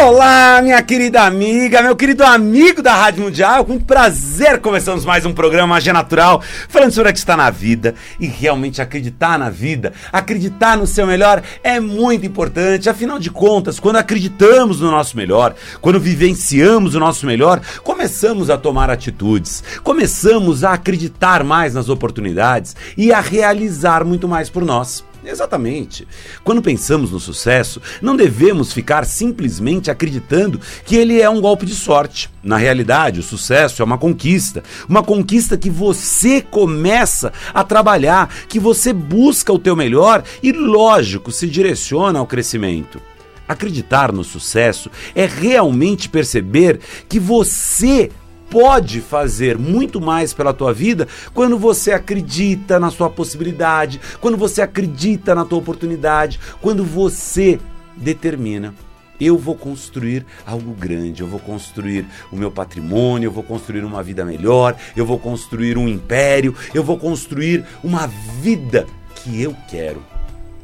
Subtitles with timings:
[0.00, 5.32] Olá, minha querida amiga, meu querido amigo da Rádio Mundial, com prazer começamos mais um
[5.32, 9.92] programa Magia Natural, falando sobre o que está na vida e realmente acreditar na vida,
[10.12, 15.56] acreditar no seu melhor é muito importante, afinal de contas, quando acreditamos no nosso melhor,
[15.80, 22.76] quando vivenciamos o nosso melhor, começamos a tomar atitudes, começamos a acreditar mais nas oportunidades
[22.96, 25.07] e a realizar muito mais por nós.
[25.24, 26.06] Exatamente.
[26.44, 31.74] Quando pensamos no sucesso, não devemos ficar simplesmente acreditando que ele é um golpe de
[31.74, 32.30] sorte.
[32.42, 34.62] Na realidade, o sucesso é uma conquista.
[34.88, 41.32] Uma conquista que você começa a trabalhar, que você busca o teu melhor e, lógico,
[41.32, 43.00] se direciona ao crescimento.
[43.48, 48.10] Acreditar no sucesso é realmente perceber que você
[48.50, 54.62] pode fazer muito mais pela tua vida quando você acredita na sua possibilidade, quando você
[54.62, 57.58] acredita na tua oportunidade, quando você
[57.96, 58.74] determina
[59.20, 64.02] eu vou construir algo grande, eu vou construir o meu patrimônio, eu vou construir uma
[64.02, 70.02] vida melhor, eu vou construir um império, eu vou construir uma vida que eu quero.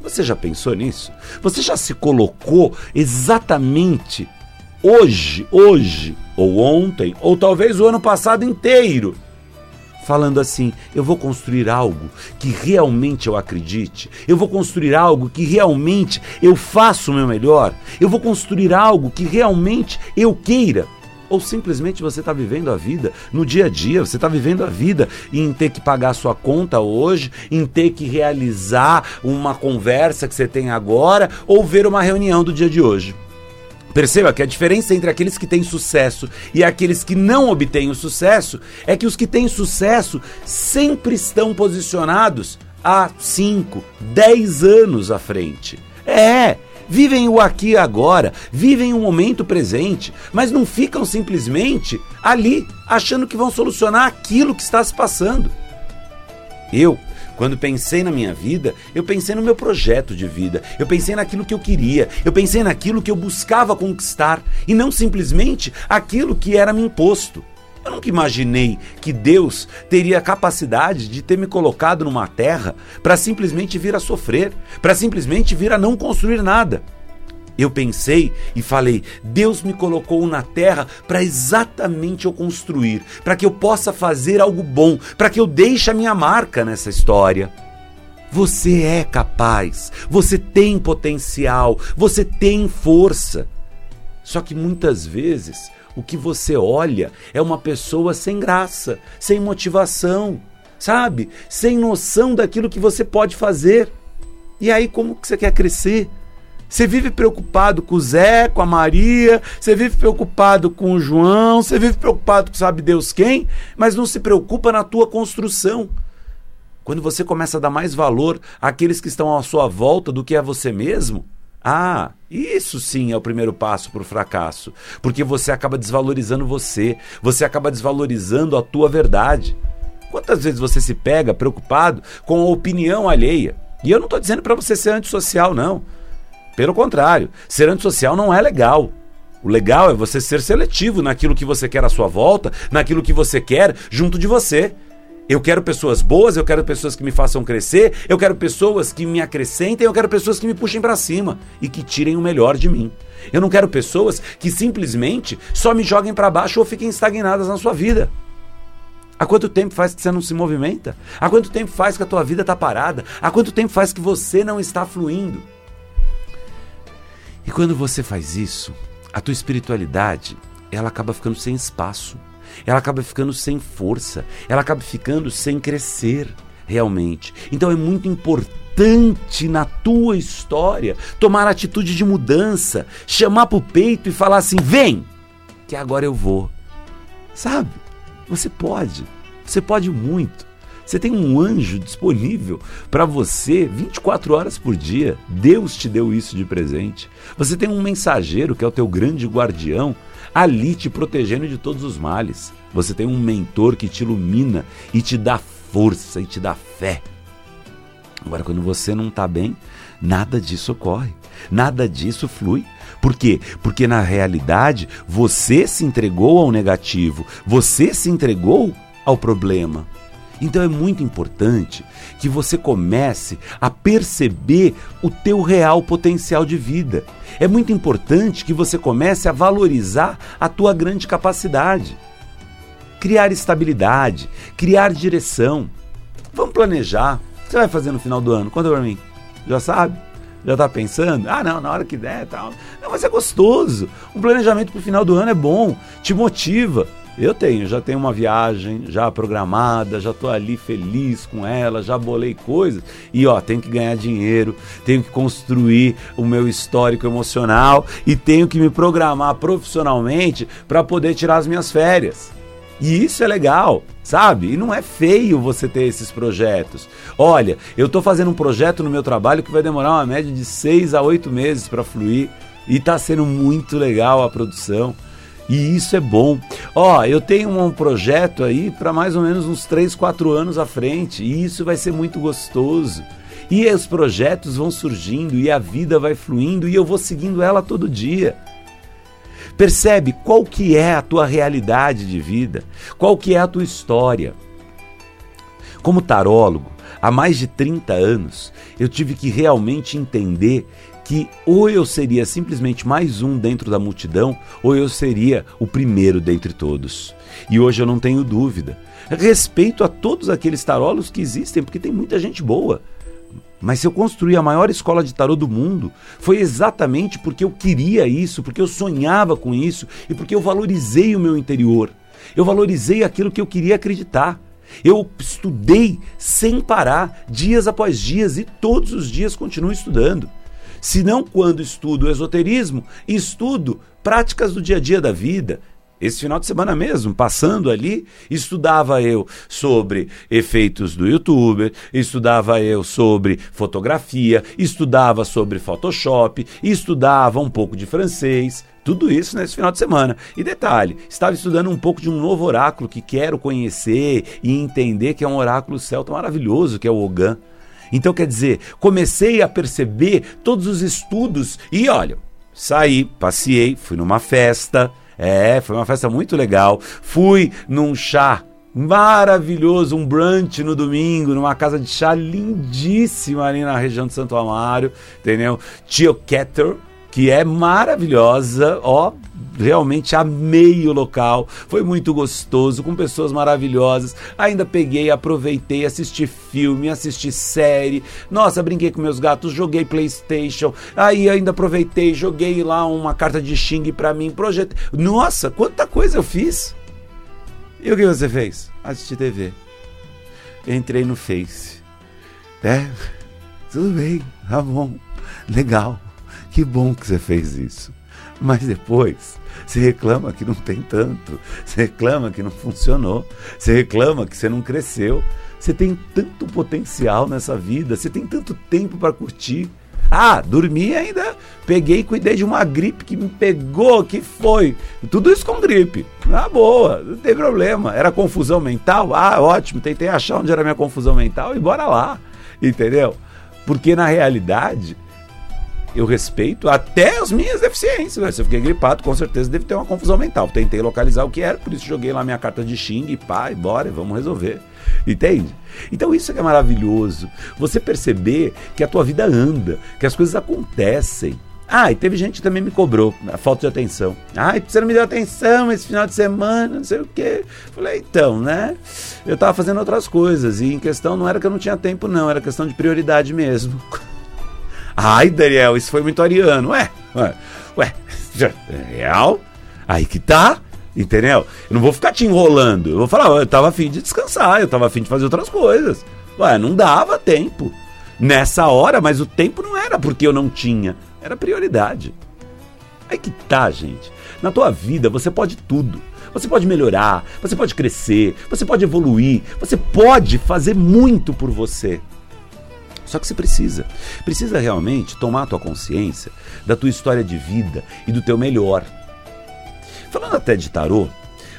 [0.02, 1.10] Você já pensou nisso?
[1.42, 4.28] Você já se colocou exatamente
[4.84, 9.14] hoje, hoje, ou ontem, ou talvez o ano passado inteiro,
[10.06, 15.44] falando assim: eu vou construir algo que realmente eu acredite, eu vou construir algo que
[15.44, 20.86] realmente eu faça o meu melhor, eu vou construir algo que realmente eu queira.
[21.30, 24.66] Ou simplesmente você está vivendo a vida no dia a dia, você está vivendo a
[24.66, 30.34] vida em ter que pagar sua conta hoje, em ter que realizar uma conversa que
[30.34, 33.16] você tem agora, ou ver uma reunião do dia de hoje.
[33.94, 37.94] Perceba que a diferença entre aqueles que têm sucesso e aqueles que não obtêm o
[37.94, 45.18] sucesso é que os que têm sucesso sempre estão posicionados há 5, 10 anos à
[45.20, 45.78] frente.
[46.04, 46.56] É,
[46.88, 53.28] vivem o aqui e agora, vivem o momento presente, mas não ficam simplesmente ali achando
[53.28, 55.48] que vão solucionar aquilo que está se passando.
[56.72, 56.98] Eu
[57.36, 61.44] quando pensei na minha vida, eu pensei no meu projeto de vida, eu pensei naquilo
[61.44, 66.56] que eu queria, eu pensei naquilo que eu buscava conquistar e não simplesmente aquilo que
[66.56, 67.44] era me imposto.
[67.84, 73.16] Eu nunca imaginei que Deus teria a capacidade de ter me colocado numa terra para
[73.16, 76.82] simplesmente vir a sofrer, para simplesmente vir a não construir nada.
[77.56, 83.46] Eu pensei e falei: Deus me colocou na terra para exatamente eu construir, para que
[83.46, 87.52] eu possa fazer algo bom, para que eu deixe a minha marca nessa história.
[88.30, 93.46] Você é capaz, você tem potencial, você tem força.
[94.24, 100.40] Só que muitas vezes o que você olha é uma pessoa sem graça, sem motivação,
[100.78, 101.28] sabe?
[101.48, 103.88] Sem noção daquilo que você pode fazer.
[104.60, 106.08] E aí, como que você quer crescer?
[106.74, 111.62] Você vive preocupado com o Zé, com a Maria, você vive preocupado com o João,
[111.62, 113.46] você vive preocupado com sabe Deus quem,
[113.76, 115.88] mas não se preocupa na tua construção.
[116.82, 120.34] Quando você começa a dar mais valor àqueles que estão à sua volta do que
[120.34, 121.24] a você mesmo,
[121.62, 126.98] ah, isso sim é o primeiro passo para o fracasso, porque você acaba desvalorizando você,
[127.22, 129.56] você acaba desvalorizando a tua verdade.
[130.10, 133.54] Quantas vezes você se pega preocupado com a opinião alheia?
[133.84, 135.84] E eu não estou dizendo para você ser antissocial, não.
[136.56, 138.90] Pelo contrário, ser antissocial não é legal.
[139.42, 143.12] O legal é você ser seletivo naquilo que você quer à sua volta, naquilo que
[143.12, 144.74] você quer junto de você.
[145.26, 149.06] Eu quero pessoas boas, eu quero pessoas que me façam crescer, eu quero pessoas que
[149.06, 152.58] me acrescentem, eu quero pessoas que me puxem para cima e que tirem o melhor
[152.58, 152.92] de mim.
[153.32, 157.56] Eu não quero pessoas que simplesmente só me joguem para baixo ou fiquem estagnadas na
[157.56, 158.10] sua vida.
[159.18, 160.94] Há quanto tempo faz que você não se movimenta?
[161.18, 163.04] Há quanto tempo faz que a tua vida está parada?
[163.22, 165.40] Há quanto tempo faz que você não está fluindo?
[167.46, 168.72] E quando você faz isso,
[169.12, 170.36] a tua espiritualidade,
[170.70, 172.16] ela acaba ficando sem espaço,
[172.66, 176.28] ela acaba ficando sem força, ela acaba ficando sem crescer
[176.66, 177.34] realmente.
[177.52, 184.12] Então é muito importante na tua história tomar atitude de mudança, chamar pro peito e
[184.12, 185.04] falar assim: "Vem,
[185.68, 186.50] que agora eu vou".
[187.34, 187.70] Sabe?
[188.28, 189.04] Você pode.
[189.44, 190.46] Você pode muito.
[190.84, 192.60] Você tem um anjo disponível
[192.90, 195.16] para você 24 horas por dia.
[195.28, 197.08] Deus te deu isso de presente.
[197.38, 199.96] Você tem um mensageiro que é o teu grande guardião
[200.34, 202.52] ali te protegendo de todos os males.
[202.72, 207.00] Você tem um mentor que te ilumina e te dá força e te dá fé.
[208.24, 209.56] Agora, quando você não está bem,
[210.00, 211.14] nada disso ocorre,
[211.50, 212.64] nada disso flui.
[213.00, 213.40] Por quê?
[213.62, 219.86] Porque na realidade você se entregou ao negativo, você se entregou ao problema.
[220.40, 221.84] Então é muito importante
[222.18, 227.04] que você comece a perceber o teu real potencial de vida.
[227.38, 231.96] É muito importante que você comece a valorizar a tua grande capacidade.
[233.00, 235.68] Criar estabilidade, criar direção.
[236.32, 237.16] Vamos planejar.
[237.16, 238.50] O que você vai fazer no final do ano?
[238.50, 238.98] Conta pra mim.
[239.46, 239.96] Já sabe?
[240.44, 241.28] Já tá pensando?
[241.28, 242.52] Ah, não, na hora que der, tal.
[242.82, 243.88] Não, mas é gostoso.
[244.14, 246.86] Um planejamento pro final do ano é bom, te motiva.
[247.16, 251.96] Eu tenho, já tenho uma viagem já programada, já estou ali feliz com ela, já
[251.96, 252.82] bolei coisas
[253.12, 258.48] e ó, tenho que ganhar dinheiro, tenho que construir o meu histórico emocional e tenho
[258.48, 262.32] que me programar profissionalmente para poder tirar as minhas férias.
[262.80, 264.52] E isso é legal, sabe?
[264.52, 266.88] E não é feio você ter esses projetos.
[267.16, 270.44] Olha, eu estou fazendo um projeto no meu trabalho que vai demorar uma média de
[270.44, 272.28] seis a oito meses para fluir
[272.66, 274.96] e está sendo muito legal a produção.
[275.48, 276.38] E isso é bom.
[276.74, 280.64] Ó, eu tenho um projeto aí para mais ou menos uns 3, 4 anos à
[280.64, 283.02] frente, e isso vai ser muito gostoso.
[283.50, 287.62] E os projetos vão surgindo e a vida vai fluindo e eu vou seguindo ela
[287.62, 288.36] todo dia.
[289.56, 292.64] Percebe qual que é a tua realidade de vida?
[292.98, 294.34] Qual que é a tua história?
[295.82, 300.66] Como tarólogo, há mais de 30 anos, eu tive que realmente entender
[301.04, 306.20] que ou eu seria simplesmente mais um dentro da multidão, ou eu seria o primeiro
[306.20, 307.14] dentre todos.
[307.50, 308.78] E hoje eu não tenho dúvida.
[309.10, 312.80] Respeito a todos aqueles tarolos que existem, porque tem muita gente boa.
[313.60, 317.50] Mas se eu construí a maior escola de tarô do mundo, foi exatamente porque eu
[317.50, 321.90] queria isso, porque eu sonhava com isso e porque eu valorizei o meu interior.
[322.36, 324.40] Eu valorizei aquilo que eu queria acreditar.
[324.84, 330.28] Eu estudei sem parar, dias após dias, e todos os dias continuo estudando.
[330.84, 335.60] Se não quando estudo esoterismo, estudo práticas do dia a dia da vida.
[335.98, 342.84] Esse final de semana mesmo, passando ali, estudava eu sobre efeitos do youtuber, estudava eu
[342.84, 349.78] sobre fotografia, estudava sobre Photoshop, estudava um pouco de francês, tudo isso nesse final de
[349.78, 350.18] semana.
[350.36, 355.14] E detalhe, estava estudando um pouco de um novo oráculo que quero conhecer e entender
[355.14, 357.38] que é um oráculo celta maravilhoso, que é o Ogan.
[357.92, 362.18] Então, quer dizer, comecei a perceber todos os estudos e olha,
[362.52, 364.90] saí, passei, fui numa festa.
[365.16, 366.80] É, foi uma festa muito legal.
[366.80, 368.42] Fui num chá
[368.74, 374.36] maravilhoso, um brunch no domingo, numa casa de chá lindíssima ali na região de Santo
[374.36, 374.90] Amaro,
[375.20, 375.60] entendeu?
[375.86, 376.74] Tio Ketter,
[377.12, 379.12] que é maravilhosa, ó,
[379.58, 384.14] realmente amei o local, foi muito gostoso, com pessoas maravilhosas.
[384.36, 388.02] Ainda peguei, aproveitei, assisti filme, assisti série.
[388.30, 390.74] Nossa, brinquei com meus gatos, joguei PlayStation.
[390.96, 394.76] Aí ainda aproveitei, joguei lá uma carta de Xing para mim, projetei.
[394.92, 396.74] Nossa, quanta coisa eu fiz!
[397.80, 398.70] E o que você fez?
[398.82, 399.52] Assisti TV.
[400.66, 401.82] Entrei no Face.
[402.62, 402.88] É,
[403.70, 404.94] tudo bem, tá bom,
[405.46, 406.00] legal.
[406.50, 407.92] Que bom que você fez isso.
[408.40, 413.26] Mas depois você reclama que não tem tanto, você reclama que não funcionou,
[413.58, 415.22] você reclama que você não cresceu.
[415.58, 419.70] Você tem tanto potencial nessa vida, você tem tanto tempo para curtir.
[420.10, 421.34] Ah, dormi ainda,
[421.66, 424.76] peguei e cuidei de uma gripe que me pegou, que foi.
[425.10, 426.04] Tudo isso com gripe.
[426.26, 427.94] Na boa, não tem problema.
[427.94, 429.14] Era confusão mental?
[429.14, 432.20] Ah, ótimo, tentei achar onde era minha confusão mental e bora lá.
[432.60, 433.16] Entendeu?
[433.64, 434.96] Porque na realidade,
[435.94, 438.16] eu respeito até as minhas deficiências.
[438.16, 438.32] Né?
[438.32, 440.48] Se eu fiquei gripado, com certeza deve ter uma confusão mental.
[440.48, 443.50] Tentei localizar o que era, por isso joguei lá minha carta de xing e pá,
[443.50, 444.60] e bora, vamos resolver.
[445.06, 445.54] Entende?
[445.90, 447.30] Então isso é que é maravilhoso.
[447.58, 451.38] Você perceber que a tua vida anda, que as coisas acontecem.
[451.66, 454.14] Ah, e teve gente que também me cobrou a falta de atenção.
[454.36, 457.44] Ah, você não me deu atenção esse final de semana, não sei o quê.
[457.72, 458.76] Falei, então, né?
[459.26, 462.06] Eu tava fazendo outras coisas e em questão não era que eu não tinha tempo,
[462.06, 463.80] não, era questão de prioridade mesmo.
[464.96, 466.70] Ai, Daniel, isso foi muito ariano.
[466.70, 467.34] Ué, ué,
[467.76, 467.94] ué,
[468.70, 469.40] é real?
[469.86, 470.58] Aí que tá,
[470.96, 471.46] entendeu?
[471.68, 472.90] Eu não vou ficar te enrolando.
[472.90, 476.04] Eu vou falar, eu tava afim de descansar, eu tava afim de fazer outras coisas.
[476.38, 477.72] Ué, não dava tempo.
[478.18, 482.14] Nessa hora, mas o tempo não era porque eu não tinha, era prioridade.
[483.08, 484.12] Aí que tá, gente.
[484.40, 486.00] Na tua vida você pode tudo.
[486.32, 492.00] Você pode melhorar, você pode crescer, você pode evoluir, você pode fazer muito por você.
[493.14, 493.86] Só que você precisa.
[494.24, 496.32] Precisa realmente tomar tua consciência
[496.66, 498.84] da tua história de vida e do teu melhor.
[500.10, 501.06] Falando até de tarô,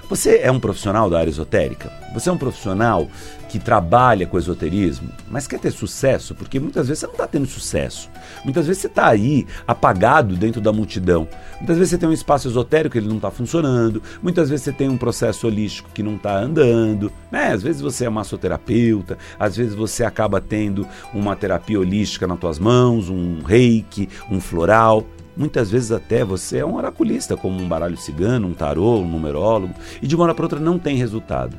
[0.09, 1.91] Você é um profissional da área esotérica?
[2.13, 3.07] Você é um profissional
[3.55, 6.35] que trabalha com esoterismo, mas quer ter sucesso?
[6.35, 8.09] Porque muitas vezes você não está tendo sucesso.
[8.43, 11.25] Muitas vezes você está aí apagado dentro da multidão.
[11.55, 14.03] Muitas vezes você tem um espaço esotérico que ele não está funcionando.
[14.21, 17.09] Muitas vezes você tem um processo holístico que não está andando.
[17.31, 17.53] Né?
[17.53, 22.59] Às vezes você é massoterapeuta, às vezes você acaba tendo uma terapia holística nas tuas
[22.59, 25.05] mãos, um reiki, um floral.
[25.37, 29.73] Muitas vezes até você é um oraculista, como um baralho cigano, um tarô, um numerólogo,
[30.01, 31.55] e de uma hora para outra não tem resultado.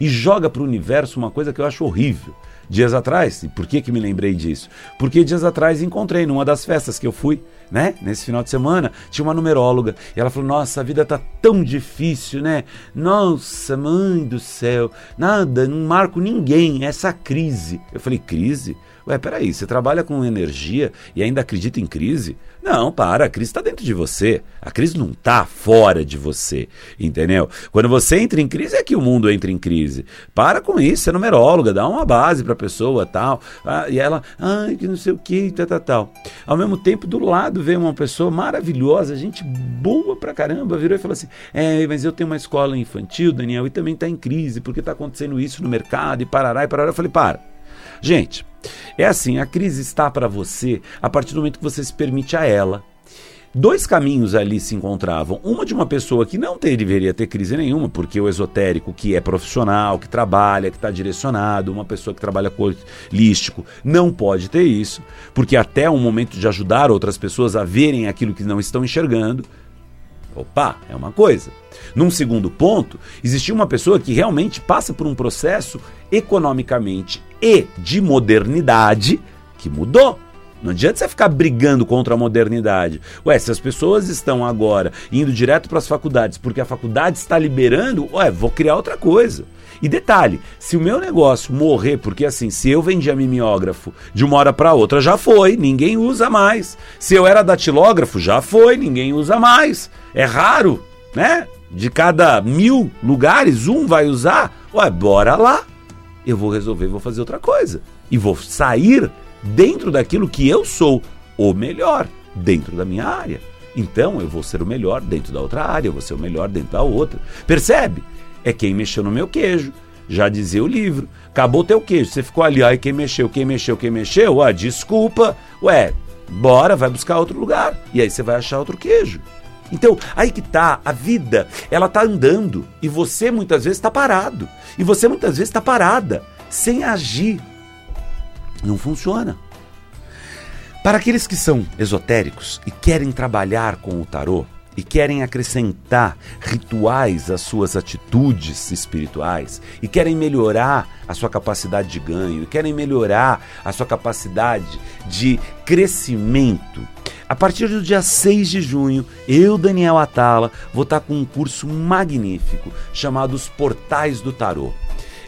[0.00, 2.34] E joga para o universo uma coisa que eu acho horrível.
[2.70, 4.68] Dias atrás, e por que, que me lembrei disso?
[4.98, 7.94] Porque dias atrás encontrei numa das festas que eu fui, né?
[8.02, 9.96] Nesse final de semana, tinha uma numeróloga.
[10.14, 12.64] E ela falou: Nossa, a vida tá tão difícil, né?
[12.94, 17.80] Nossa, mãe do céu, nada, não marco ninguém, essa crise.
[17.90, 18.76] Eu falei: Crise?
[19.08, 22.36] Ué, peraí, você trabalha com energia e ainda acredita em crise?
[22.62, 24.42] Não, para, a crise está dentro de você.
[24.60, 26.68] A crise não está fora de você,
[27.00, 27.48] entendeu?
[27.72, 30.04] Quando você entra em crise é que o mundo entra em crise.
[30.34, 33.40] Para com isso, você é numeróloga, dá uma base para a pessoa tal.
[33.64, 36.12] Ah, e ela, ai, que não sei o que, tal, tal, tal.
[36.46, 41.00] Ao mesmo tempo, do lado veio uma pessoa maravilhosa, gente boa pra caramba, virou e
[41.00, 44.60] falou assim: É, mas eu tenho uma escola infantil, Daniel, e também está em crise,
[44.60, 46.90] porque está acontecendo isso no mercado, e parará, e parará.
[46.90, 47.40] Eu falei, para.
[48.00, 48.44] Gente,
[48.96, 52.36] é assim, a crise está para você a partir do momento que você se permite
[52.36, 52.82] a ela.
[53.54, 55.40] Dois caminhos ali se encontravam.
[55.42, 59.16] Uma de uma pessoa que não ter, deveria ter crise nenhuma, porque o esotérico, que
[59.16, 62.70] é profissional, que trabalha, que está direcionado, uma pessoa que trabalha com
[63.10, 65.02] holístico, não pode ter isso,
[65.32, 69.42] porque até um momento de ajudar outras pessoas a verem aquilo que não estão enxergando,
[70.34, 71.50] Opa, é uma coisa.
[71.94, 75.80] Num segundo ponto, existia uma pessoa que realmente passa por um processo
[76.12, 79.20] economicamente e de modernidade
[79.58, 80.18] que mudou.
[80.62, 83.00] Não adianta você ficar brigando contra a modernidade.
[83.24, 87.38] Ué, se as pessoas estão agora indo direto para as faculdades porque a faculdade está
[87.38, 89.44] liberando, ué, vou criar outra coisa.
[89.80, 94.36] E detalhe, se o meu negócio morrer, porque assim, se eu vendia mimeógrafo de uma
[94.36, 96.76] hora para outra, já foi, ninguém usa mais.
[96.98, 99.90] Se eu era datilógrafo, já foi, ninguém usa mais.
[100.14, 100.82] É raro,
[101.14, 101.46] né?
[101.70, 104.52] De cada mil lugares, um vai usar.
[104.74, 105.62] Ué, bora lá.
[106.26, 107.80] Eu vou resolver, vou fazer outra coisa.
[108.10, 109.10] E vou sair
[109.42, 111.02] dentro daquilo que eu sou
[111.36, 113.40] o melhor, dentro da minha área.
[113.76, 116.48] Então eu vou ser o melhor dentro da outra área, eu vou ser o melhor
[116.48, 117.20] dentro da outra.
[117.46, 118.02] Percebe?
[118.44, 119.72] É quem mexeu no meu queijo.
[120.08, 121.08] Já dizia o livro.
[121.26, 122.10] Acabou teu queijo.
[122.10, 124.42] Você ficou ali, ai, quem mexeu, quem mexeu, quem mexeu?
[124.42, 125.36] Ah, desculpa.
[125.62, 125.92] Ué,
[126.28, 127.78] bora, vai buscar outro lugar.
[127.92, 129.20] E aí você vai achar outro queijo.
[129.70, 134.48] Então, aí que tá, a vida, ela tá andando e você muitas vezes está parado.
[134.78, 137.40] E você muitas vezes está parada, sem agir.
[138.64, 139.36] Não funciona.
[140.82, 144.46] Para aqueles que são esotéricos e querem trabalhar com o tarô,
[144.78, 151.98] e querem acrescentar rituais às suas atitudes espirituais e querem melhorar a sua capacidade de
[151.98, 156.86] ganho, e querem melhorar a sua capacidade de crescimento.
[157.28, 161.66] A partir do dia 6 de junho, eu, Daniel Atala, vou estar com um curso
[161.66, 164.72] magnífico chamado Os Portais do Tarô.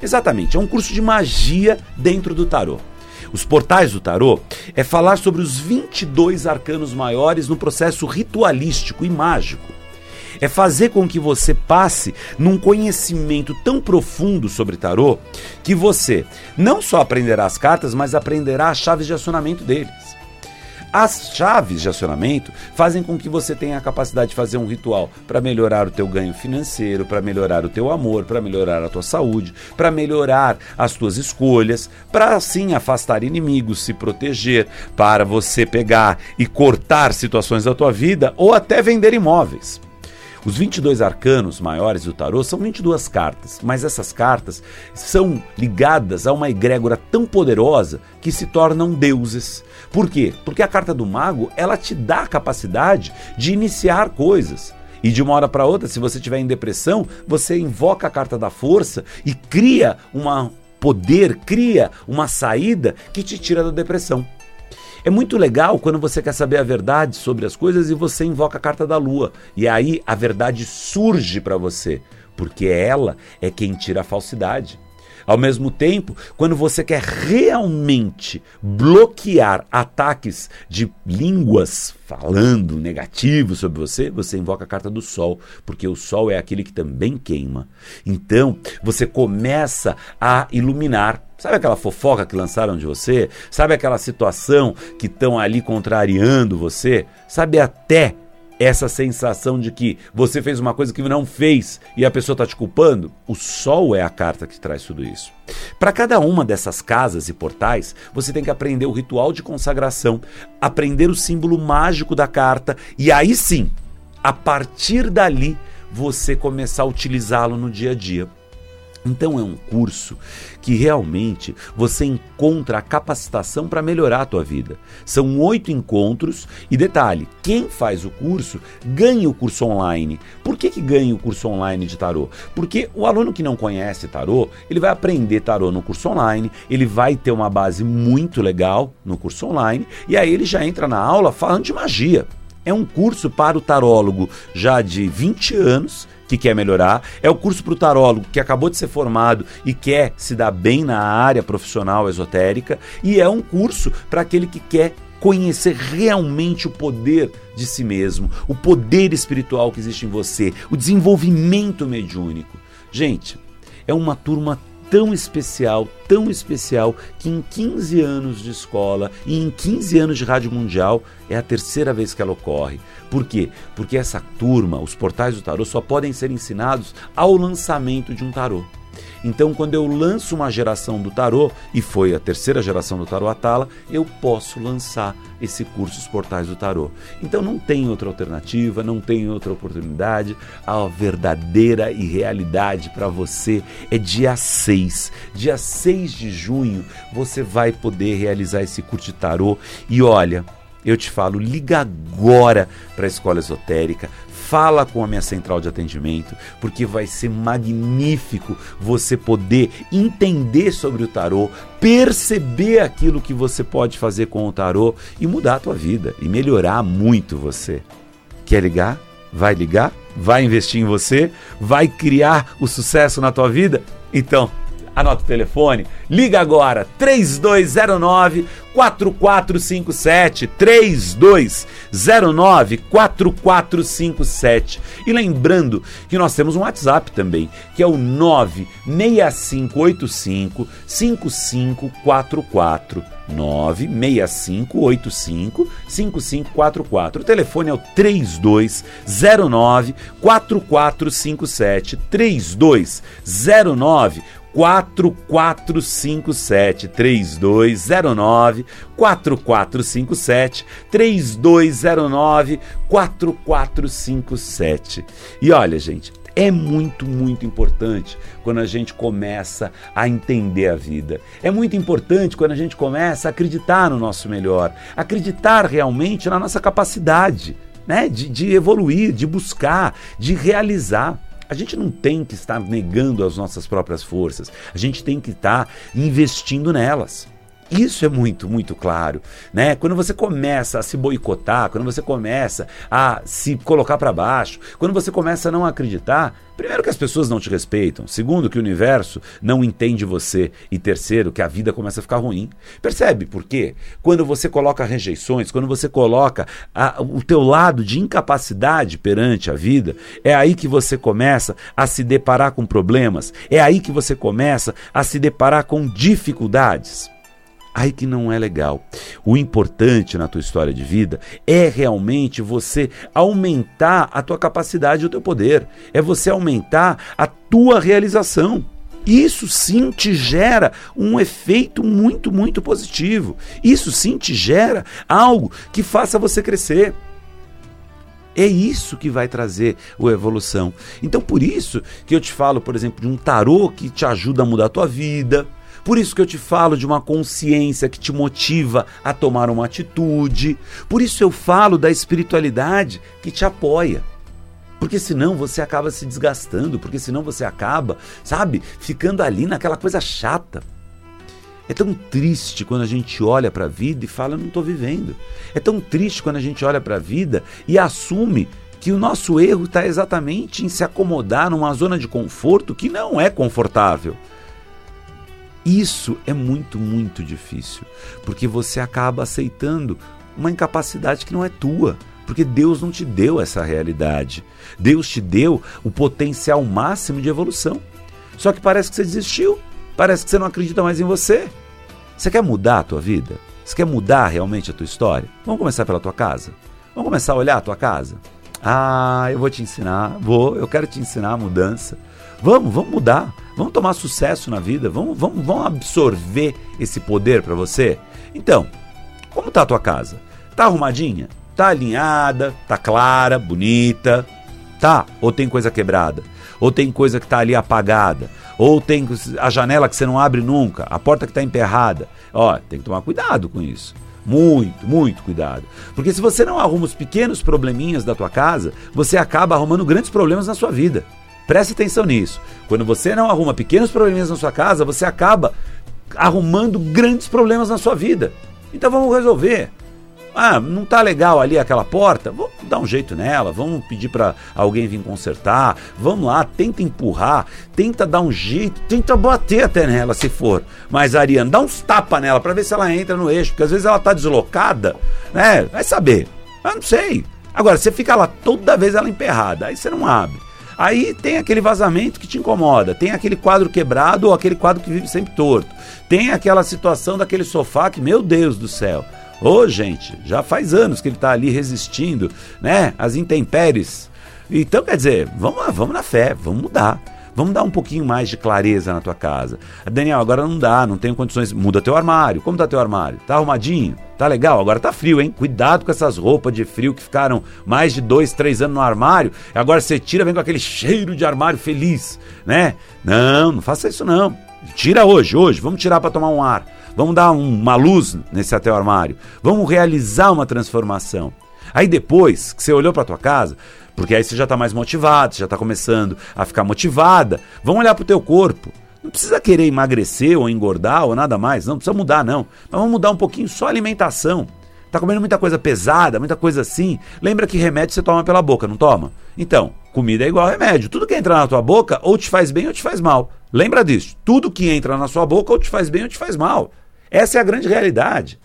[0.00, 2.78] Exatamente, é um curso de magia dentro do tarô.
[3.32, 4.40] Os portais do tarô
[4.74, 9.72] é falar sobre os 22 arcanos maiores no processo ritualístico e mágico.
[10.40, 15.18] É fazer com que você passe num conhecimento tão profundo sobre tarô
[15.62, 16.24] que você
[16.56, 20.09] não só aprenderá as cartas, mas aprenderá as chaves de acionamento deles.
[20.92, 25.10] As chaves de acionamento fazem com que você tenha a capacidade de fazer um ritual
[25.26, 29.02] para melhorar o teu ganho financeiro, para melhorar o teu amor, para melhorar a tua
[29.02, 34.66] saúde, para melhorar as tuas escolhas, para assim afastar inimigos, se proteger,
[34.96, 39.80] para você pegar e cortar situações da tua vida ou até vender imóveis.
[40.42, 44.62] Os 22 arcanos maiores do tarô são 22 cartas, mas essas cartas
[44.94, 49.62] são ligadas a uma egrégora tão poderosa que se tornam deuses.
[49.92, 50.32] Por quê?
[50.42, 54.72] Porque a carta do mago, ela te dá a capacidade de iniciar coisas.
[55.02, 58.38] E de uma hora para outra, se você estiver em depressão, você invoca a carta
[58.38, 64.26] da força e cria um poder, cria uma saída que te tira da depressão.
[65.02, 68.58] É muito legal quando você quer saber a verdade sobre as coisas e você invoca
[68.58, 69.32] a carta da lua.
[69.56, 72.02] E aí a verdade surge para você,
[72.36, 74.78] porque ela é quem tira a falsidade.
[75.30, 84.10] Ao mesmo tempo, quando você quer realmente bloquear ataques de línguas falando negativo sobre você,
[84.10, 87.68] você invoca a carta do sol, porque o sol é aquele que também queima.
[88.04, 93.30] Então, você começa a iluminar Sabe aquela fofoca que lançaram de você?
[93.50, 97.06] Sabe aquela situação que estão ali contrariando você?
[97.26, 98.14] Sabe até
[98.60, 102.46] essa sensação de que você fez uma coisa que não fez e a pessoa está
[102.46, 105.32] te culpando, o sol é a carta que traz tudo isso.
[105.78, 110.20] Para cada uma dessas casas e portais, você tem que aprender o ritual de consagração,
[110.60, 113.70] aprender o símbolo mágico da carta e aí sim,
[114.22, 115.56] a partir dali,
[115.90, 118.28] você começar a utilizá-lo no dia a dia.
[119.04, 120.16] Então é um curso
[120.60, 124.76] que realmente você encontra a capacitação para melhorar a tua vida.
[125.04, 130.20] São oito encontros e detalhe, quem faz o curso ganha o curso online.
[130.44, 132.28] Por que, que ganha o curso online de tarô?
[132.54, 136.84] Porque o aluno que não conhece tarô, ele vai aprender tarô no curso online, ele
[136.84, 140.98] vai ter uma base muito legal no curso online e aí ele já entra na
[140.98, 142.26] aula falando de magia.
[142.64, 147.34] É um curso para o tarólogo já de 20 anos que quer melhorar, é o
[147.34, 151.00] curso para o tarólogo que acabou de ser formado e quer se dar bem na
[151.00, 157.32] área profissional esotérica, e é um curso para aquele que quer conhecer realmente o poder
[157.56, 162.56] de si mesmo, o poder espiritual que existe em você, o desenvolvimento mediúnico.
[162.92, 163.36] Gente,
[163.86, 164.58] é uma turma
[164.90, 170.24] tão especial, tão especial, que em 15 anos de escola e em 15 anos de
[170.24, 172.80] Rádio Mundial é a terceira vez que ela ocorre.
[173.08, 173.50] Por quê?
[173.76, 178.32] Porque essa turma, os portais do tarô, só podem ser ensinados ao lançamento de um
[178.32, 178.64] tarô.
[179.24, 183.28] Então, quando eu lanço uma geração do tarô, e foi a terceira geração do tarô
[183.28, 186.90] Atala, eu posso lançar esse curso Os Portais do Tarô.
[187.22, 190.36] Então não tem outra alternativa, não tem outra oportunidade.
[190.66, 195.12] A verdadeira e realidade para você é dia 6.
[195.34, 199.56] Dia 6 de junho você vai poder realizar esse curso de tarô.
[199.88, 200.44] E olha,
[200.84, 204.08] eu te falo, liga agora para a escola esotérica,
[204.50, 211.04] fala com a minha central de atendimento, porque vai ser magnífico você poder entender sobre
[211.04, 215.74] o tarô, perceber aquilo que você pode fazer com o tarô e mudar a tua
[215.74, 217.80] vida e melhorar muito você.
[218.44, 218.98] Quer ligar?
[219.32, 219.92] Vai ligar?
[220.16, 221.30] Vai investir em você?
[221.60, 223.84] Vai criar o sucesso na tua vida?
[224.12, 224.50] Então,
[225.00, 234.78] Anota o telefone, liga agora 3209 4457 3209 4457.
[235.06, 243.02] E lembrando que nós temos um WhatsApp também, que é o 96585 5544.
[243.30, 247.22] 96585 5544.
[247.22, 254.22] O telefone é o 3209 4457 3209
[254.54, 258.64] 4457 3209
[258.96, 262.58] 4457 3209
[262.88, 265.04] 4457.
[265.40, 271.20] E olha, gente, é muito, muito importante quando a gente começa a entender a vida.
[271.42, 276.38] É muito importante quando a gente começa a acreditar no nosso melhor, acreditar realmente na
[276.38, 281.18] nossa capacidade né, de, de evoluir, de buscar, de realizar.
[281.50, 285.32] A gente não tem que estar negando as nossas próprias forças, a gente tem que
[285.32, 287.26] estar investindo nelas.
[287.70, 289.76] Isso é muito, muito claro, né?
[289.76, 294.92] Quando você começa a se boicotar, quando você começa a se colocar para baixo, quando
[294.92, 298.60] você começa a não acreditar, primeiro que as pessoas não te respeitam, segundo que o
[298.60, 302.50] universo não entende você e terceiro que a vida começa a ficar ruim.
[302.82, 303.76] Percebe por quê?
[304.02, 309.54] Quando você coloca rejeições, quando você coloca a, o teu lado de incapacidade perante a
[309.54, 314.16] vida, é aí que você começa a se deparar com problemas, é aí que você
[314.16, 317.08] começa a se deparar com dificuldades.
[317.74, 318.84] Aí que não é legal.
[319.24, 325.06] O importante na tua história de vida é realmente você aumentar a tua capacidade e
[325.06, 325.66] o teu poder.
[325.92, 328.64] É você aumentar a tua realização.
[329.06, 333.36] Isso sim te gera um efeito muito, muito positivo.
[333.62, 336.92] Isso sim te gera algo que faça você crescer.
[338.36, 340.72] É isso que vai trazer a evolução.
[341.02, 344.42] Então, por isso que eu te falo, por exemplo, de um tarô que te ajuda
[344.42, 345.46] a mudar a tua vida
[345.84, 349.64] por isso que eu te falo de uma consciência que te motiva a tomar uma
[349.64, 350.58] atitude.
[350.88, 354.02] Por isso eu falo da espiritualidade que te apoia.
[354.78, 360.00] Porque senão você acaba se desgastando, porque senão você acaba, sabe, ficando ali naquela coisa
[360.00, 360.62] chata.
[361.68, 365.14] É tão triste quando a gente olha para a vida e fala, não estou vivendo.
[365.54, 368.48] É tão triste quando a gente olha para a vida e assume
[368.80, 373.20] que o nosso erro está exatamente em se acomodar numa zona de conforto que não
[373.20, 374.16] é confortável.
[375.64, 377.82] Isso é muito, muito difícil,
[378.24, 379.98] porque você acaba aceitando
[380.36, 381.96] uma incapacidade que não é tua,
[382.26, 384.44] porque Deus não te deu essa realidade.
[384.78, 387.80] Deus te deu o potencial máximo de evolução.
[388.38, 389.58] Só que parece que você desistiu,
[389.96, 391.48] parece que você não acredita mais em você.
[392.16, 393.36] Você quer mudar a tua vida?
[393.64, 395.28] Você quer mudar realmente a tua história?
[395.44, 396.52] Vamos começar pela tua casa?
[396.94, 398.16] Vamos começar a olhar a tua casa?
[398.62, 401.98] Ah, eu vou te ensinar, vou, eu quero te ensinar a mudança.
[402.42, 403.34] Vamos, vamos mudar.
[403.56, 404.88] Vamos tomar sucesso na vida.
[404.88, 407.98] Vamos, vamos, vamos absorver esse poder para você.
[408.34, 408.66] Então,
[409.30, 410.20] como tá a tua casa?
[410.56, 411.28] Tá arrumadinha?
[411.56, 412.54] Tá alinhada?
[412.66, 413.38] Tá clara?
[413.38, 414.26] Bonita?
[414.80, 415.04] Tá?
[415.20, 416.22] Ou tem coisa quebrada?
[416.58, 418.30] Ou tem coisa que tá ali apagada?
[418.58, 419.08] Ou tem
[419.38, 420.84] a janela que você não abre nunca?
[420.84, 422.08] A porta que tá emperrada?
[422.32, 423.94] Ó, tem que tomar cuidado com isso.
[424.24, 425.64] Muito, muito cuidado.
[425.94, 430.10] Porque se você não arruma os pequenos probleminhas da tua casa, você acaba arrumando grandes
[430.10, 431.04] problemas na sua vida.
[431.50, 432.40] Preste atenção nisso.
[432.68, 435.52] Quando você não arruma pequenos problemas na sua casa, você acaba
[436.14, 438.32] arrumando grandes problemas na sua vida.
[438.72, 439.68] Então vamos resolver.
[440.32, 442.30] Ah, não tá legal ali aquela porta?
[442.30, 445.76] Vamos dar um jeito nela, vamos pedir para alguém vir consertar.
[445.98, 450.62] Vamos lá, tenta empurrar, tenta dar um jeito, tenta bater até nela se for.
[450.88, 453.72] Mas Ariane, dá uns tapa nela para ver se ela entra no eixo, porque às
[453.72, 454.94] vezes ela tá deslocada,
[455.34, 455.62] né?
[455.64, 456.28] Vai saber.
[456.62, 457.24] Eu não sei.
[457.52, 460.48] Agora, você fica lá toda vez ela emperrada, aí você não abre.
[460.80, 464.88] Aí tem aquele vazamento que te incomoda, tem aquele quadro quebrado ou aquele quadro que
[464.88, 465.68] vive sempre torto.
[466.08, 469.04] Tem aquela situação daquele sofá que, meu Deus do céu.
[469.42, 472.30] Ô, gente, já faz anos que ele está ali resistindo,
[472.62, 472.94] né?
[472.96, 474.08] As intempéries.
[474.50, 476.98] Então, quer dizer, vamos vamos na fé, vamos mudar.
[477.36, 479.58] Vamos dar um pouquinho mais de clareza na tua casa.
[479.84, 481.52] Daniel, agora não dá, não tenho condições.
[481.52, 482.40] Muda teu armário.
[482.40, 483.18] Como tá teu armário?
[483.26, 483.96] Tá arrumadinho?
[484.20, 484.60] Tá legal?
[484.60, 485.34] Agora tá frio, hein?
[485.34, 489.32] Cuidado com essas roupas de frio que ficaram mais de dois, três anos no armário.
[489.54, 492.74] Agora você tira, vem com aquele cheiro de armário feliz, né?
[493.02, 494.36] Não, não faça isso não.
[494.74, 495.58] Tira hoje, hoje.
[495.62, 496.66] Vamos tirar para tomar um ar.
[496.94, 499.16] Vamos dar um, uma luz nesse até armário.
[499.42, 501.32] Vamos realizar uma transformação.
[501.72, 503.56] Aí depois que você olhou para tua casa,
[503.96, 507.40] porque aí você já está mais motivado, você já está começando a ficar motivada.
[507.64, 508.70] Vamos olhar para o teu corpo.
[509.02, 512.46] Não precisa querer emagrecer ou engordar ou nada mais, não, precisa mudar não.
[512.70, 514.46] Mas vamos mudar um pouquinho só a alimentação.
[514.90, 516.98] Tá comendo muita coisa pesada, muita coisa assim.
[517.22, 519.12] Lembra que remédio você toma pela boca, não toma?
[519.38, 520.88] Então, comida é igual remédio.
[520.88, 523.30] Tudo que entra na tua boca ou te faz bem ou te faz mal.
[523.52, 524.16] Lembra disso?
[524.24, 526.72] Tudo que entra na sua boca ou te faz bem ou te faz mal.
[527.10, 528.38] Essa é a grande realidade.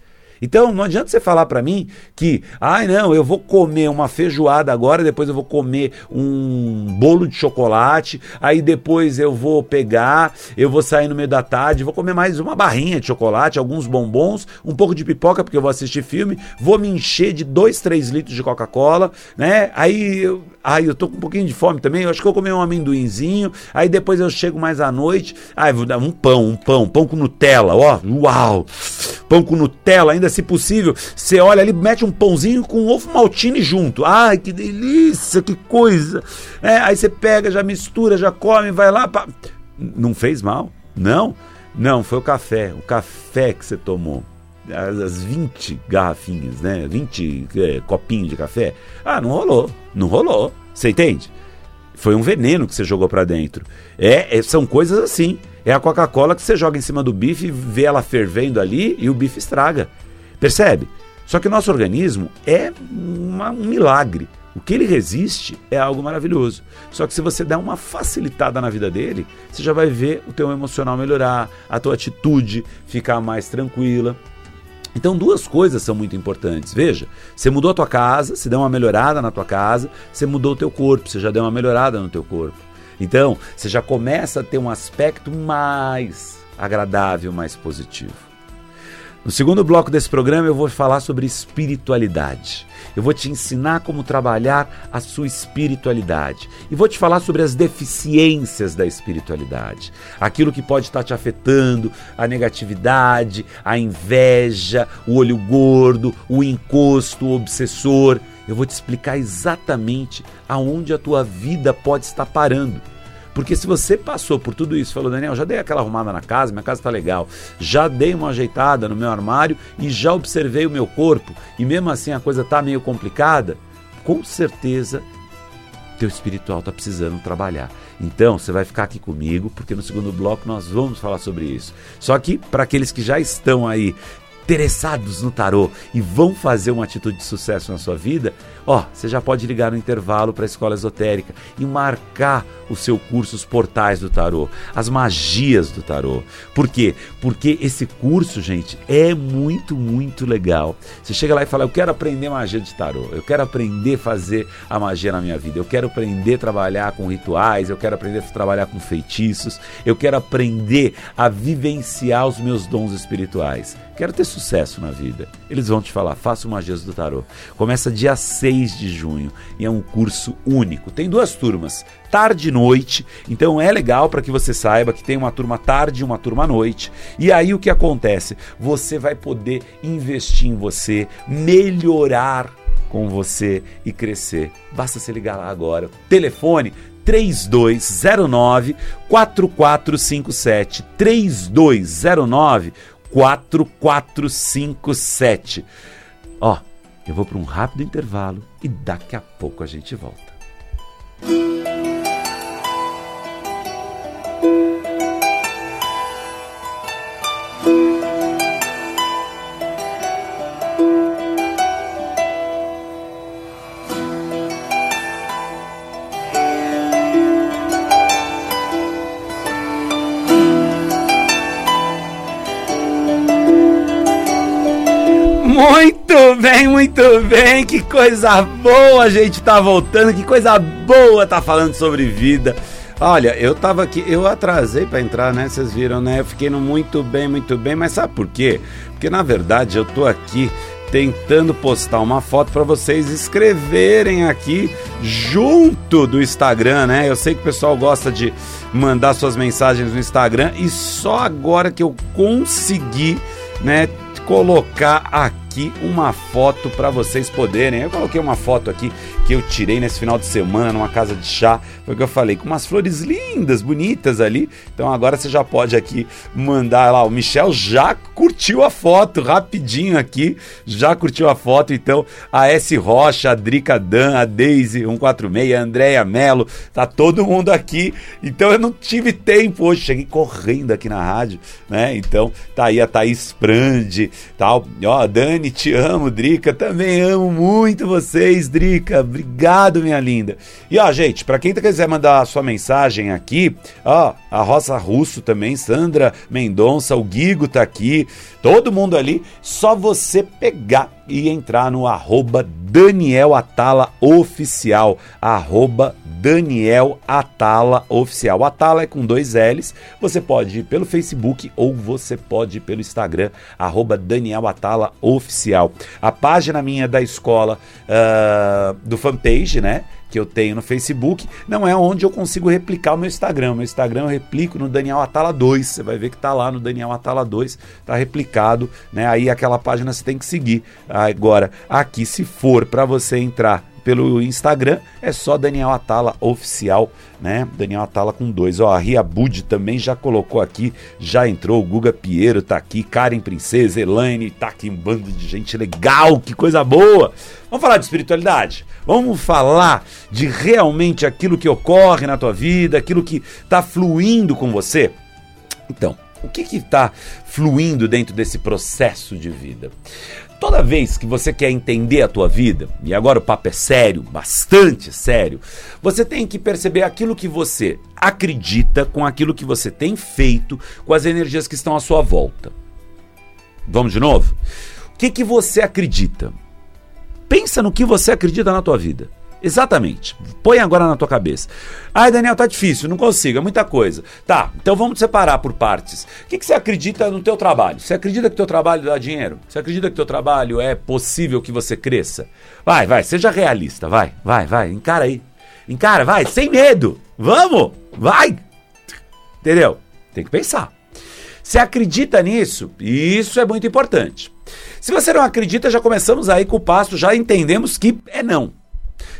[0.45, 4.71] Então não adianta você falar para mim que, ai não, eu vou comer uma feijoada
[4.71, 10.69] agora, depois eu vou comer um bolo de chocolate, aí depois eu vou pegar, eu
[10.69, 14.47] vou sair no meio da tarde, vou comer mais uma barrinha de chocolate, alguns bombons,
[14.63, 18.09] um pouco de pipoca porque eu vou assistir filme, vou me encher de 2, 3
[18.09, 19.71] litros de Coca-Cola, né?
[19.75, 22.33] Aí eu, ai, eu tô com um pouquinho de fome também, eu acho que eu
[22.33, 26.11] vou comer um amendoinzinho, aí depois eu chego mais à noite, ai, vou dar um
[26.11, 28.65] pão, um pão, pão com Nutella, ó, uau!
[29.29, 33.61] Pão com Nutella, ainda se possível, você olha ali, mete um pãozinho com ovo maltine
[33.61, 34.05] junto.
[34.05, 36.23] Ai, que delícia, que coisa.
[36.61, 39.07] É, aí você pega, já mistura, já come, vai lá.
[39.07, 39.27] Pá.
[39.77, 40.71] Não fez mal?
[40.95, 41.35] Não?
[41.73, 42.73] Não, foi o café.
[42.73, 44.23] O café que você tomou.
[44.69, 46.87] As, as 20 garrafinhas, né?
[46.87, 48.73] 20 é, copinhos de café.
[49.03, 49.69] Ah, não rolou.
[49.93, 50.53] Não rolou.
[50.73, 51.31] Você entende?
[51.93, 53.65] Foi um veneno que você jogou para dentro.
[53.97, 55.39] É, é, são coisas assim.
[55.65, 59.09] É a Coca-Cola que você joga em cima do bife, vê ela fervendo ali e
[59.09, 59.89] o bife estraga.
[60.39, 60.87] Percebe?
[61.25, 64.27] Só que o nosso organismo é uma, um milagre.
[64.55, 66.63] O que ele resiste é algo maravilhoso.
[66.91, 70.33] Só que se você der uma facilitada na vida dele, você já vai ver o
[70.33, 74.15] teu emocional melhorar, a tua atitude ficar mais tranquila.
[74.95, 76.73] Então duas coisas são muito importantes.
[76.73, 80.53] Veja, você mudou a tua casa, você deu uma melhorada na tua casa, você mudou
[80.53, 82.57] o teu corpo, você já deu uma melhorada no teu corpo.
[82.99, 88.34] Então, você já começa a ter um aspecto mais agradável, mais positivo.
[89.25, 92.67] No segundo bloco desse programa eu vou falar sobre espiritualidade.
[92.95, 96.47] Eu vou te ensinar como trabalhar a sua espiritualidade.
[96.69, 99.91] E vou te falar sobre as deficiências da espiritualidade.
[100.21, 107.25] Aquilo que pode estar te afetando, a negatividade, a inveja, o olho gordo, o encosto,
[107.25, 108.19] o obsessor.
[108.47, 112.79] Eu vou te explicar exatamente aonde a tua vida pode estar parando.
[113.35, 116.53] Porque se você passou por tudo isso, falou, Daniel, já dei aquela arrumada na casa,
[116.53, 117.27] minha casa está legal,
[117.59, 121.89] já dei uma ajeitada no meu armário e já observei o meu corpo, e mesmo
[121.89, 123.57] assim a coisa está meio complicada,
[124.05, 125.03] com certeza
[125.99, 127.69] teu espiritual está precisando trabalhar.
[127.99, 131.73] Então, você vai ficar aqui comigo, porque no segundo bloco nós vamos falar sobre isso.
[131.99, 133.95] Só que, para aqueles que já estão aí
[134.45, 138.31] interessados no tarô e vão fazer uma atitude de sucesso na sua vida,
[138.65, 142.99] ó, você já pode ligar no intervalo para a escola esotérica e marcar o seu
[142.99, 146.23] curso Os Portais do Tarô, as magias do tarô.
[146.53, 146.95] Por quê?
[147.21, 150.75] Porque esse curso, gente, é muito, muito legal.
[151.01, 153.07] Você chega lá e fala: "Eu quero aprender magia de tarô.
[153.11, 155.59] Eu quero aprender a fazer a magia na minha vida.
[155.59, 159.95] Eu quero aprender a trabalhar com rituais, eu quero aprender a trabalhar com feitiços, eu
[159.95, 165.27] quero aprender a vivenciar os meus dons espirituais." Quero ter sucesso na vida.
[165.49, 167.23] Eles vão te falar, faça uma Magias do Tarô.
[167.57, 170.89] Começa dia 6 de junho e é um curso único.
[170.89, 173.05] Tem duas turmas, tarde e noite.
[173.29, 176.45] Então é legal para que você saiba que tem uma turma tarde e uma turma
[176.45, 176.91] à noite.
[177.19, 178.37] E aí o que acontece?
[178.59, 182.53] Você vai poder investir em você, melhorar
[182.89, 184.51] com você e crescer.
[184.71, 185.89] Basta se ligar lá agora.
[186.07, 188.75] Telefone 3209
[189.07, 192.73] 4457 3209
[193.15, 195.65] 4457.
[196.41, 196.57] Ó,
[197.07, 200.35] eu vou para um rápido intervalo e daqui a pouco a gente volta.
[226.85, 227.65] Muito bem.
[227.65, 230.13] Que coisa boa a gente tá voltando.
[230.13, 232.55] Que coisa boa tá falando sobre vida.
[232.99, 235.49] Olha, eu tava aqui, eu atrasei para entrar, né?
[235.49, 236.19] Vocês viram, né?
[236.19, 238.61] Eu fiquei no muito bem, muito bem, mas sabe por quê?
[238.91, 240.49] Porque na verdade eu tô aqui
[240.91, 244.69] tentando postar uma foto para vocês escreverem aqui
[245.01, 247.09] junto do Instagram, né?
[247.09, 248.31] Eu sei que o pessoal gosta de
[248.71, 253.17] mandar suas mensagens no Instagram e só agora que eu consegui,
[253.61, 253.89] né,
[254.25, 255.44] colocar aqui
[255.81, 257.81] uma foto para vocês poderem.
[257.81, 258.91] Eu coloquei uma foto aqui
[259.25, 262.07] que eu tirei nesse final de semana numa casa de chá, foi o que eu
[262.07, 264.47] falei, com umas flores lindas, bonitas ali.
[264.73, 267.03] Então agora você já pode aqui mandar lá.
[267.03, 271.73] O Michel já curtiu a foto rapidinho aqui, já curtiu a foto.
[271.73, 277.25] Então a S Rocha, a Drica Dan, a Daisy 146, a Andréia Melo, tá todo
[277.25, 277.93] mundo aqui.
[278.21, 281.39] Então eu não tive tempo hoje, cheguei correndo aqui na rádio,
[281.69, 281.95] né?
[281.95, 284.67] Então tá aí a Thaís Prandi, tal.
[284.85, 289.01] Ó, Dani, te amo, Drica, também amo muito vocês, Drica.
[289.01, 290.37] Obrigado, minha linda.
[290.69, 295.21] E ó, gente, para quem quiser mandar a sua mensagem aqui, ó, a Rosa Russo
[295.21, 298.07] também, Sandra Mendonça, o Guigo tá aqui,
[298.41, 306.99] todo mundo ali, só você pegar e entrar no arroba Daniel Atala Oficial, arroba Daniel
[307.07, 308.43] Atala Oficial.
[308.43, 312.81] Atala é com dois L's, você pode ir pelo Facebook ou você pode ir pelo
[312.81, 315.71] Instagram, arroba Daniel Atala Oficial.
[316.01, 319.85] A página minha da escola uh, do fanpage, né?
[320.15, 323.51] Que eu tenho no Facebook, não é onde eu consigo replicar o meu Instagram.
[323.51, 325.67] O meu Instagram eu replico no Daniel Atala 2.
[325.67, 329.05] Você vai ver que tá lá no Daniel Atala 2, tá replicado, né?
[329.05, 330.63] Aí aquela página você tem que seguir.
[330.87, 337.47] Agora, aqui se for para você entrar pelo Instagram, é só Daniel Atala Oficial, né?
[337.55, 338.59] Daniel Atala com dois.
[338.59, 342.81] Ó, a Ria Bud também já colocou aqui, já entrou, o Guga Piero tá aqui,
[342.81, 347.13] Karen Princesa, Elaine, tá aqui um bando de gente legal, que coisa boa!
[347.49, 348.65] Vamos falar de espiritualidade?
[348.87, 354.51] Vamos falar de realmente aquilo que ocorre na tua vida, aquilo que está fluindo com
[354.51, 354.91] você?
[355.69, 356.91] Então, o que está
[357.25, 359.69] fluindo dentro desse processo de vida?
[360.45, 364.03] Toda vez que você quer entender a tua vida, e agora o papo é sério,
[364.03, 365.39] bastante sério,
[365.81, 370.93] você tem que perceber aquilo que você acredita com aquilo que você tem feito com
[370.93, 372.51] as energias que estão à sua volta.
[373.67, 374.35] Vamos de novo?
[374.93, 376.31] O que, que você acredita?
[377.27, 379.09] Pensa no que você acredita na tua vida.
[379.45, 380.15] Exatamente.
[380.41, 381.47] Põe agora na tua cabeça.
[381.93, 384.03] Ai, Daniel, tá difícil, não consigo, é muita coisa.
[384.25, 386.07] Tá, então vamos separar por partes.
[386.23, 387.79] O que, que você acredita no teu trabalho?
[387.79, 389.39] Você acredita que teu trabalho dá dinheiro?
[389.47, 392.27] Você acredita que teu trabalho é possível que você cresça?
[392.65, 395.21] Vai, vai, seja realista, vai, vai, vai, encara aí.
[395.69, 396.99] Encara, vai, sem medo.
[397.15, 398.35] Vamos, vai.
[399.41, 399.77] Entendeu?
[400.11, 400.73] Tem que pensar.
[401.43, 402.71] Você acredita nisso?
[402.79, 404.33] Isso é muito importante.
[404.81, 408.64] Se você não acredita, já começamos aí com o passo, já entendemos que é não.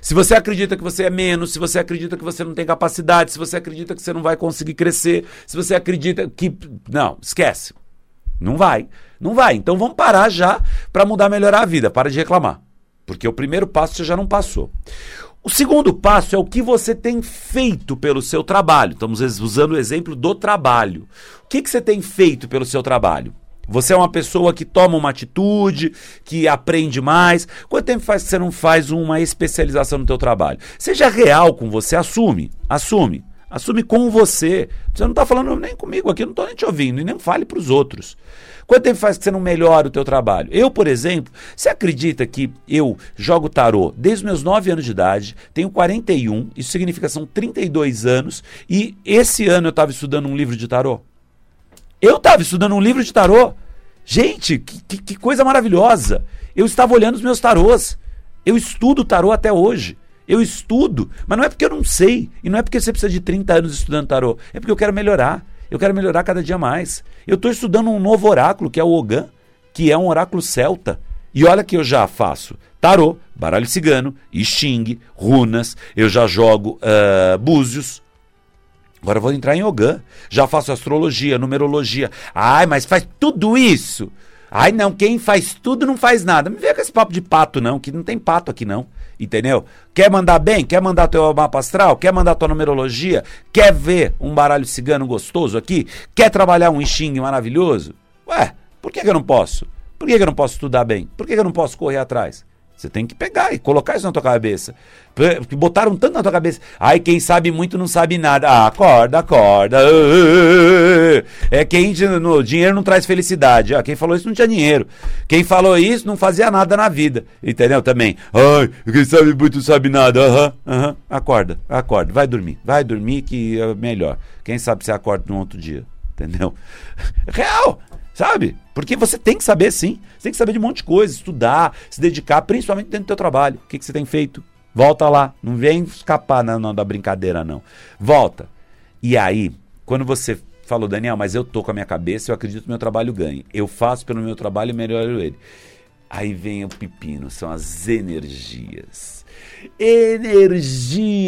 [0.06, 3.32] Se você acredita que você é menos, se você acredita que você não tem capacidade,
[3.32, 6.56] se você acredita que você não vai conseguir crescer, se você acredita que.
[6.88, 7.74] Não, esquece.
[8.40, 8.88] Não vai.
[9.20, 9.56] Não vai.
[9.56, 10.62] Então vamos parar já
[10.94, 11.90] para mudar, melhorar a vida.
[11.90, 12.62] Para de reclamar.
[13.04, 14.70] Porque o primeiro passo você já não passou.
[15.42, 18.94] O segundo passo é o que você tem feito pelo seu trabalho.
[18.94, 21.10] Estamos usando o exemplo do trabalho.
[21.44, 23.34] O que, que você tem feito pelo seu trabalho?
[23.68, 27.48] Você é uma pessoa que toma uma atitude, que aprende mais.
[27.68, 30.60] Quanto tempo faz que você não faz uma especialização no teu trabalho?
[30.78, 33.24] Seja real com você, assume, assume.
[33.50, 34.68] Assume com você.
[34.94, 37.18] Você não está falando nem comigo aqui, eu não estou nem te ouvindo, e nem
[37.18, 38.18] fale para os outros.
[38.68, 40.50] Quanto tempo faz que você não melhora o teu trabalho?
[40.52, 44.92] Eu, por exemplo, você acredita que eu jogo tarô desde os meus 9 anos de
[44.92, 50.36] idade, tenho 41, isso significa são 32 anos, e esse ano eu estava estudando um
[50.36, 51.02] livro de tarô?
[52.06, 53.56] Eu estava estudando um livro de tarô.
[54.06, 56.24] Gente, que, que, que coisa maravilhosa.
[56.56, 57.98] Eu estava olhando os meus tarôs.
[58.46, 59.98] Eu estudo tarô até hoje.
[60.28, 62.30] Eu estudo, mas não é porque eu não sei.
[62.44, 64.38] E não é porque você precisa de 30 anos estudando tarô.
[64.54, 65.44] É porque eu quero melhorar.
[65.72, 67.04] Eu quero melhorar cada dia mais.
[67.26, 69.26] Eu estou estudando um novo oráculo, que é o Ogan,
[69.74, 71.00] que é um oráculo celta.
[71.34, 77.36] E olha que eu já faço tarô, baralho cigano, xing, runas, eu já jogo uh,
[77.40, 78.05] búzios.
[79.06, 80.02] Agora vou entrar em Ogan.
[80.32, 82.10] Já faço astrologia, numerologia.
[82.34, 84.12] Ai, mas faz tudo isso.
[84.50, 86.50] Ai, não, quem faz tudo não faz nada.
[86.50, 88.88] Me vê com esse papo de pato, não, que não tem pato aqui, não.
[89.20, 89.64] Entendeu?
[89.94, 90.66] Quer mandar bem?
[90.66, 91.96] Quer mandar teu mapa astral?
[91.98, 93.24] Quer mandar tua numerologia?
[93.54, 95.86] Quer ver um baralho cigano gostoso aqui?
[96.16, 97.94] Quer trabalhar um xing maravilhoso?
[98.28, 99.68] Ué, por que, que eu não posso?
[100.00, 101.08] Por que, que eu não posso estudar bem?
[101.16, 102.44] Por que, que eu não posso correr atrás?
[102.76, 104.76] Você tem que pegar e colocar isso na tua cabeça.
[105.14, 106.60] Porque botaram tanto na tua cabeça.
[106.78, 108.50] Ai, quem sabe muito não sabe nada.
[108.50, 109.78] Ah, acorda, acorda.
[111.50, 113.74] É quem no dinheiro não traz felicidade.
[113.74, 114.86] Ah, quem falou isso não tinha dinheiro.
[115.26, 117.24] Quem falou isso não fazia nada na vida.
[117.42, 117.82] Entendeu?
[117.82, 118.18] Também.
[118.34, 120.20] Ai, quem sabe muito não sabe nada.
[120.20, 120.88] Aham, uhum, aham.
[120.90, 120.96] Uhum.
[121.10, 122.12] Acorda, acorda.
[122.12, 122.60] Vai dormir.
[122.64, 124.18] Vai dormir que é melhor.
[124.44, 125.86] Quem sabe você acorda num outro dia.
[126.14, 126.54] Entendeu?
[127.28, 127.80] Real.
[128.16, 128.56] Sabe?
[128.74, 130.00] Porque você tem que saber sim.
[130.18, 133.08] Você tem que saber de um monte de coisa, estudar, se dedicar, principalmente dentro do
[133.08, 133.60] teu trabalho.
[133.64, 134.42] O que, que você tem feito?
[134.74, 135.34] Volta lá.
[135.44, 137.62] Não vem escapar não, da brincadeira, não.
[138.00, 138.48] Volta.
[139.04, 139.52] E aí,
[139.86, 142.78] quando você falou, Daniel, mas eu tô com a minha cabeça, eu acredito que meu
[142.78, 143.46] trabalho ganhe.
[143.54, 145.38] Eu faço pelo meu trabalho e melhoro ele.
[146.10, 149.16] Aí vem o pepino, são as energias
[149.80, 151.24] energias.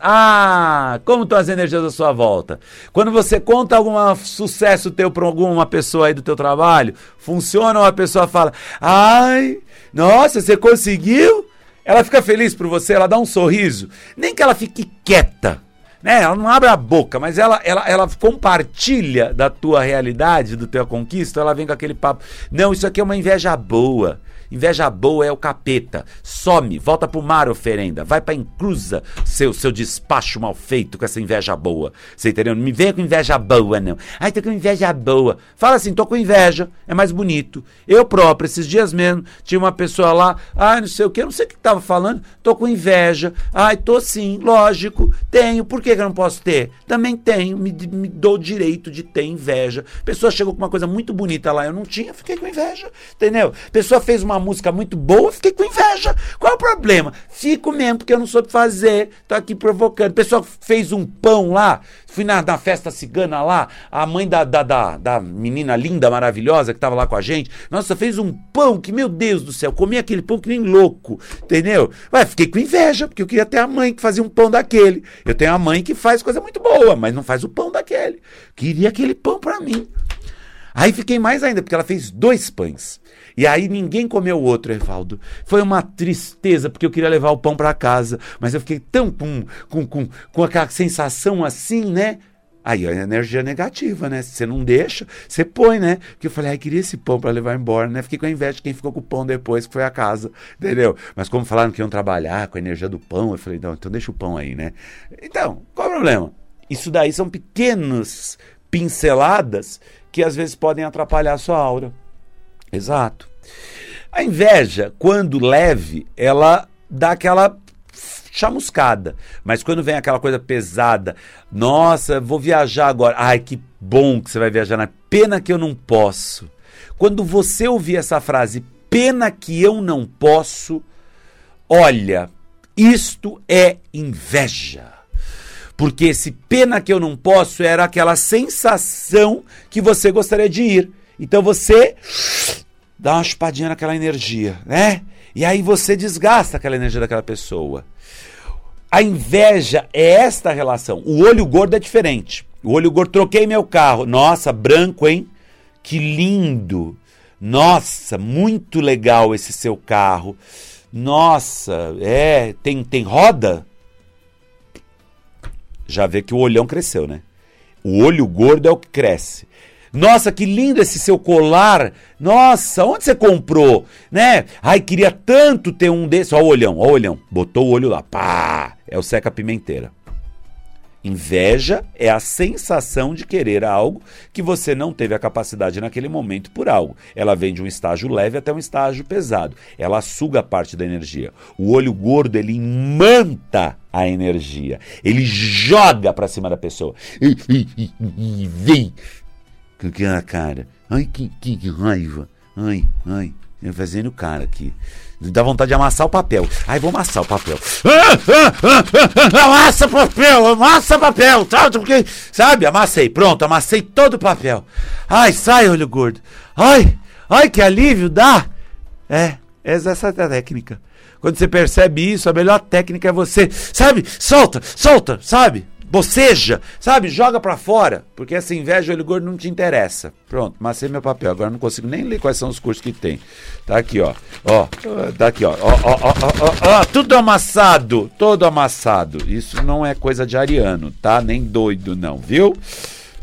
[0.00, 2.60] Ah, como estão as energias à sua volta?
[2.92, 7.84] Quando você conta algum sucesso teu para alguma pessoa aí do teu trabalho, funciona ou
[7.84, 9.58] a pessoa fala: "Ai,
[9.92, 11.44] nossa, você conseguiu?"
[11.84, 15.62] Ela fica feliz por você, ela dá um sorriso, nem que ela fique quieta.
[16.02, 16.22] Né?
[16.22, 20.86] Ela não abre a boca, mas ela, ela, ela compartilha da tua realidade, do teu
[20.86, 22.24] conquista, ela vem com aquele papo.
[22.50, 24.20] Não, isso aqui é uma inveja boa.
[24.50, 26.04] Inveja boa é o capeta.
[26.22, 28.04] Some, volta pro mar, oferenda.
[28.04, 31.92] Vai pra inclusa, seu, seu despacho mal feito com essa inveja boa.
[32.16, 32.54] Você entendeu?
[32.54, 33.96] Não me venha com inveja boa, não.
[34.18, 35.38] Ai, tô com inveja boa.
[35.54, 36.68] Fala assim, tô com inveja.
[36.88, 37.64] É mais bonito.
[37.86, 41.30] Eu próprio, esses dias mesmo, tinha uma pessoa lá, ai, não sei o que, não
[41.30, 43.32] sei o que tava falando, tô com inveja.
[43.54, 45.64] Ai, tô sim, lógico, tenho.
[45.64, 46.70] Por que, que eu não posso ter?
[46.88, 49.84] Também tenho, me, me dou o direito de ter inveja.
[50.04, 52.90] Pessoa chegou com uma coisa muito bonita lá, eu não tinha, fiquei com inveja.
[53.14, 53.52] Entendeu?
[53.70, 56.14] Pessoa fez uma música muito boa, fiquei com inveja.
[56.38, 57.12] Qual é o problema?
[57.28, 59.10] Fico mesmo, porque eu não soube fazer.
[59.28, 60.10] Tô aqui provocando.
[60.10, 64.42] O pessoal fez um pão lá, fui na, na festa cigana lá, a mãe da,
[64.44, 67.50] da, da, da menina linda, maravilhosa, que tava lá com a gente.
[67.70, 71.20] Nossa, fez um pão que, meu Deus do céu, comi aquele pão que nem louco,
[71.42, 71.90] entendeu?
[72.28, 75.04] Fiquei com inveja, porque eu queria ter a mãe que fazia um pão daquele.
[75.24, 78.20] Eu tenho a mãe que faz coisa muito boa, mas não faz o pão daquele.
[78.56, 79.86] Queria aquele pão para mim.
[80.74, 83.00] Aí fiquei mais ainda, porque ela fez dois pães.
[83.36, 85.20] E aí ninguém comeu o outro, Evaldo.
[85.44, 89.10] Foi uma tristeza, porque eu queria levar o pão para casa, mas eu fiquei tão
[89.10, 92.18] com, com, com, com aquela sensação assim, né?
[92.62, 94.20] Aí a energia negativa, né?
[94.20, 95.96] Se você não deixa, você põe, né?
[95.96, 98.02] Porque eu falei, ai, queria esse pão para levar embora, né?
[98.02, 100.30] Fiquei com a inveja de quem ficou com o pão depois, que foi a casa,
[100.58, 100.94] entendeu?
[101.16, 103.90] Mas como falaram que iam trabalhar com a energia do pão, eu falei, não, então
[103.90, 104.72] deixa o pão aí, né?
[105.22, 106.32] Então, qual o problema?
[106.68, 108.38] Isso daí são pequenas
[108.70, 109.80] pinceladas
[110.12, 111.92] que às vezes podem atrapalhar a sua aura.
[112.72, 113.28] Exato.
[114.12, 117.56] A inveja, quando leve, ela dá aquela
[118.32, 119.16] chamuscada.
[119.44, 121.16] Mas quando vem aquela coisa pesada,
[121.50, 123.14] nossa, vou viajar agora.
[123.18, 124.76] Ai, que bom que você vai viajar.
[124.76, 126.50] Na pena que eu não posso.
[126.96, 130.82] Quando você ouvir essa frase, pena que eu não posso,
[131.68, 132.28] olha,
[132.76, 134.92] isto é inveja.
[135.76, 140.90] Porque esse pena que eu não posso era aquela sensação que você gostaria de ir.
[141.18, 141.96] Então você
[143.00, 145.02] dá uma chupadinha naquela energia, né?
[145.34, 147.84] E aí você desgasta aquela energia daquela pessoa.
[148.90, 151.02] A inveja é esta relação.
[151.06, 152.46] O olho gordo é diferente.
[152.62, 154.04] O olho gordo, troquei meu carro.
[154.04, 155.28] Nossa, branco, hein?
[155.82, 156.98] Que lindo.
[157.40, 160.36] Nossa, muito legal esse seu carro.
[160.92, 163.64] Nossa, é, tem, tem roda?
[165.90, 167.22] já vê que o olhão cresceu, né?
[167.82, 169.46] O olho gordo é o que cresce.
[169.92, 171.92] Nossa, que lindo esse seu colar.
[172.18, 173.86] Nossa, onde você comprou?
[174.10, 174.44] Né?
[174.62, 176.34] Ai, queria tanto ter um desse.
[176.34, 177.18] Olha o olhão, olha o olhão.
[177.30, 178.02] Botou o olho lá.
[178.02, 178.76] Pá!
[178.86, 179.92] É o seca pimenteira.
[181.02, 184.02] Inveja é a sensação de querer algo
[184.34, 186.94] que você não teve a capacidade naquele momento por algo.
[187.16, 189.56] Ela vem de um estágio leve até um estágio pesado.
[189.78, 191.32] Ela suga parte da energia.
[191.56, 194.78] O olho gordo ele imanta a energia.
[195.02, 196.94] Ele joga para cima da pessoa.
[197.98, 198.92] Vem.
[199.80, 200.68] Com aquela cara.
[200.88, 202.28] Ai, que, que, que raiva.
[202.56, 203.32] Ai, ai.
[203.72, 204.72] Fazendo cara aqui.
[205.20, 206.48] Dá vontade de amassar o papel.
[206.66, 207.58] Ai, vou amassar o papel.
[209.32, 211.46] Amassa papel, amassa papel.
[211.50, 212.66] Sabe, sabe?
[212.66, 213.10] Amassei.
[213.10, 214.64] Pronto, amassei todo o papel.
[215.08, 216.20] Ai, sai, olho gordo.
[216.56, 218.46] Ai, ai, que alívio dá.
[219.08, 220.80] É, essa é a técnica.
[221.20, 224.04] Quando você percebe isso, a melhor técnica é você, sabe?
[224.18, 225.66] Solta, solta, sabe?
[225.90, 227.08] Boceja, sabe?
[227.08, 230.12] Joga para fora, porque essa inveja, olho gordo não te interessa.
[230.28, 231.32] Pronto, massei meu papel.
[231.32, 233.20] Agora não consigo nem ler quais são os cursos que tem.
[233.66, 234.14] Tá aqui, ó.
[234.44, 234.68] Ó,
[235.18, 235.56] tá aqui, ó.
[235.60, 239.18] Ó, ó, ó, ó, ó, tudo amassado, todo amassado.
[239.28, 241.20] Isso não é coisa de ariano, tá?
[241.20, 242.56] Nem doido não, viu?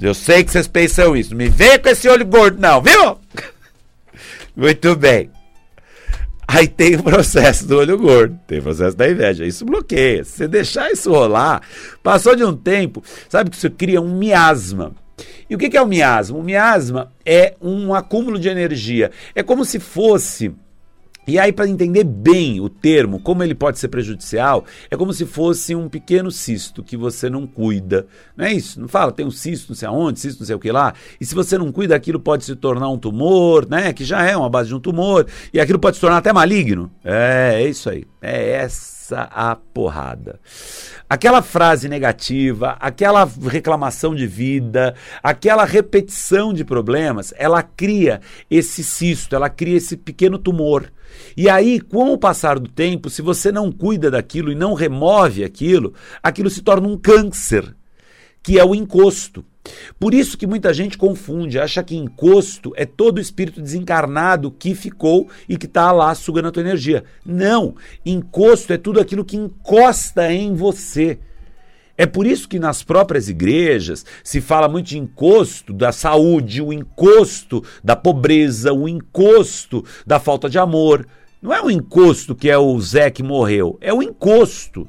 [0.01, 1.35] Eu sei que vocês pensam isso.
[1.35, 3.17] Me vem com esse olho gordo não, viu?
[4.55, 5.29] Muito bem.
[6.47, 9.45] Aí tem o processo do olho gordo, tem o processo da inveja.
[9.45, 10.23] Isso bloqueia.
[10.23, 11.61] Se você deixar isso rolar,
[12.01, 14.93] passou de um tempo, sabe que isso cria um miasma.
[15.49, 16.37] E o que é o miasma?
[16.37, 19.11] O miasma é um acúmulo de energia.
[19.35, 20.53] É como se fosse
[21.27, 25.25] e aí, para entender bem o termo, como ele pode ser prejudicial, é como se
[25.25, 28.07] fosse um pequeno cisto que você não cuida.
[28.35, 28.79] Não é isso?
[28.79, 30.93] Não fala, tem um cisto não sei aonde, cisto não sei o que lá.
[31.19, 33.91] E se você não cuida, aquilo pode se tornar um tumor, né?
[33.91, 35.27] Que já é uma base de um tumor.
[35.53, 36.91] E aquilo pode se tornar até maligno.
[37.03, 38.05] É, é isso aí.
[38.21, 40.39] É essa a porrada.
[41.09, 49.35] Aquela frase negativa, aquela reclamação de vida, aquela repetição de problemas, ela cria esse cisto,
[49.35, 50.91] ela cria esse pequeno tumor
[51.35, 55.43] e aí, com o passar do tempo, se você não cuida daquilo e não remove
[55.43, 57.75] aquilo, aquilo se torna um câncer,
[58.41, 59.45] que é o encosto.
[59.99, 64.75] Por isso que muita gente confunde, acha que encosto é todo o espírito desencarnado que
[64.75, 67.03] ficou e que está lá sugando a tua energia.
[67.25, 71.19] Não, encosto é tudo aquilo que encosta em você.
[71.97, 76.71] É por isso que nas próprias igrejas se fala muito de encosto da saúde, o
[76.71, 81.07] encosto da pobreza, o encosto da falta de amor.
[81.41, 84.87] Não é o encosto que é o Zé que morreu, é o encosto.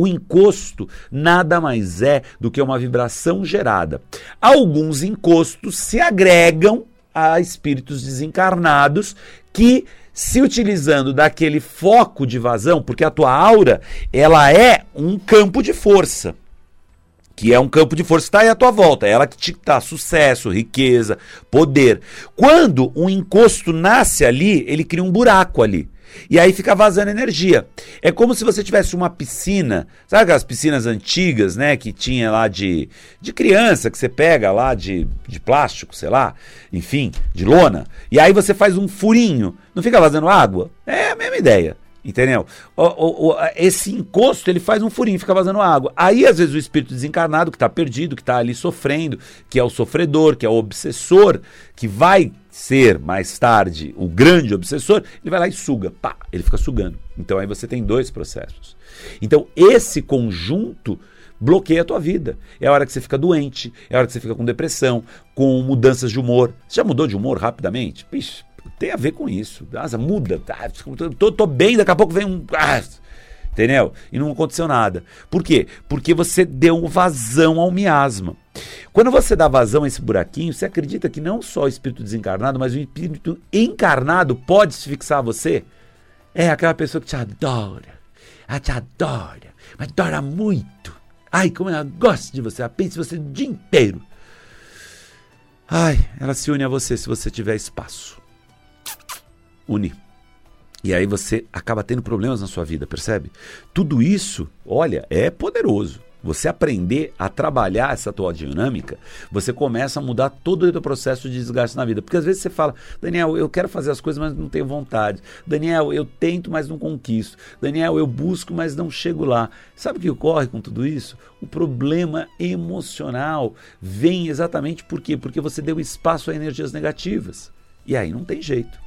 [0.00, 4.00] O encosto nada mais é do que uma vibração gerada.
[4.40, 6.84] Alguns encostos se agregam
[7.14, 9.14] a espíritos desencarnados
[9.52, 15.62] que se utilizando daquele foco de vazão, porque a tua aura, ela é um campo
[15.62, 16.34] de força.
[17.36, 19.06] Que é um campo de força está aí à tua volta.
[19.06, 21.18] É ela que te dá sucesso, riqueza,
[21.50, 22.00] poder.
[22.34, 25.90] Quando um encosto nasce ali, ele cria um buraco ali.
[26.28, 27.66] E aí fica vazando energia.
[28.02, 31.76] É como se você tivesse uma piscina, sabe aquelas piscinas antigas, né?
[31.76, 32.88] Que tinha lá de,
[33.20, 36.34] de criança, que você pega lá de, de plástico, sei lá,
[36.72, 37.86] enfim, de lona.
[38.10, 39.56] E aí você faz um furinho.
[39.74, 40.70] Não fica vazando água?
[40.86, 41.76] É a mesma ideia.
[42.04, 42.46] Entendeu?
[42.76, 45.92] O, o, o, esse encosto ele faz um furinho, fica vazando água.
[45.94, 49.64] Aí, às vezes, o espírito desencarnado, que está perdido, que está ali sofrendo, que é
[49.64, 51.40] o sofredor, que é o obsessor,
[51.76, 55.90] que vai ser mais tarde o grande obsessor, ele vai lá e suga.
[55.90, 56.98] Pá, ele fica sugando.
[57.18, 58.76] Então aí você tem dois processos.
[59.20, 60.98] Então, esse conjunto
[61.40, 62.36] bloqueia a tua vida.
[62.60, 65.02] É a hora que você fica doente, é a hora que você fica com depressão,
[65.34, 66.52] com mudanças de humor.
[66.68, 68.04] Você já mudou de humor rapidamente?
[68.04, 68.44] Pixe,
[68.80, 69.68] tem a ver com isso.
[69.70, 70.40] Nossa, muda.
[70.48, 70.70] Ah,
[71.18, 72.42] tô, tô, bem, daqui a pouco vem um.
[72.56, 72.82] Ah,
[73.52, 73.92] entendeu?
[74.10, 75.04] E não aconteceu nada.
[75.30, 75.66] Por quê?
[75.86, 78.34] Porque você deu vazão ao miasma.
[78.90, 82.58] Quando você dá vazão a esse buraquinho, você acredita que não só o espírito desencarnado,
[82.58, 85.62] mas o espírito encarnado pode se fixar a você?
[86.34, 88.00] É aquela pessoa que te adora.
[88.48, 89.54] Ela te adora.
[89.78, 90.96] Mas adora muito.
[91.30, 92.62] Ai, como ela gosta de você.
[92.62, 94.00] Ela pensa em você o dia inteiro.
[95.68, 98.19] Ai, ela se une a você se você tiver espaço
[99.68, 99.94] une.
[100.82, 103.30] E aí você acaba tendo problemas na sua vida, percebe?
[103.74, 106.00] Tudo isso, olha, é poderoso.
[106.22, 108.98] Você aprender a trabalhar essa tua dinâmica,
[109.32, 112.02] você começa a mudar todo o teu processo de desgaste na vida.
[112.02, 115.22] Porque às vezes você fala, Daniel, eu quero fazer as coisas, mas não tenho vontade.
[115.46, 117.38] Daniel, eu tento, mas não conquisto.
[117.60, 119.48] Daniel, eu busco, mas não chego lá.
[119.74, 121.16] Sabe o que ocorre com tudo isso?
[121.40, 125.16] O problema emocional vem exatamente por quê?
[125.16, 127.50] Porque você deu espaço a energias negativas.
[127.90, 128.78] E aí não tem jeito.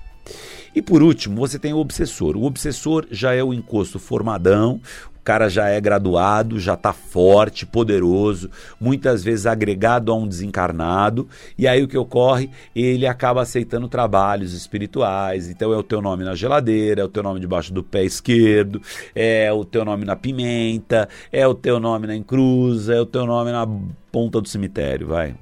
[0.73, 2.37] E por último, você tem o obsessor.
[2.37, 4.79] O obsessor já é o encosto formadão,
[5.13, 8.49] o cara já é graduado, já está forte, poderoso,
[8.79, 11.27] muitas vezes agregado a um desencarnado,
[11.57, 12.49] e aí o que ocorre?
[12.73, 17.23] Ele acaba aceitando trabalhos espirituais, então é o teu nome na geladeira, é o teu
[17.23, 18.81] nome debaixo do pé esquerdo,
[19.13, 23.25] é o teu nome na pimenta, é o teu nome na encruza, é o teu
[23.25, 23.67] nome na
[24.11, 25.35] ponta do cemitério, vai.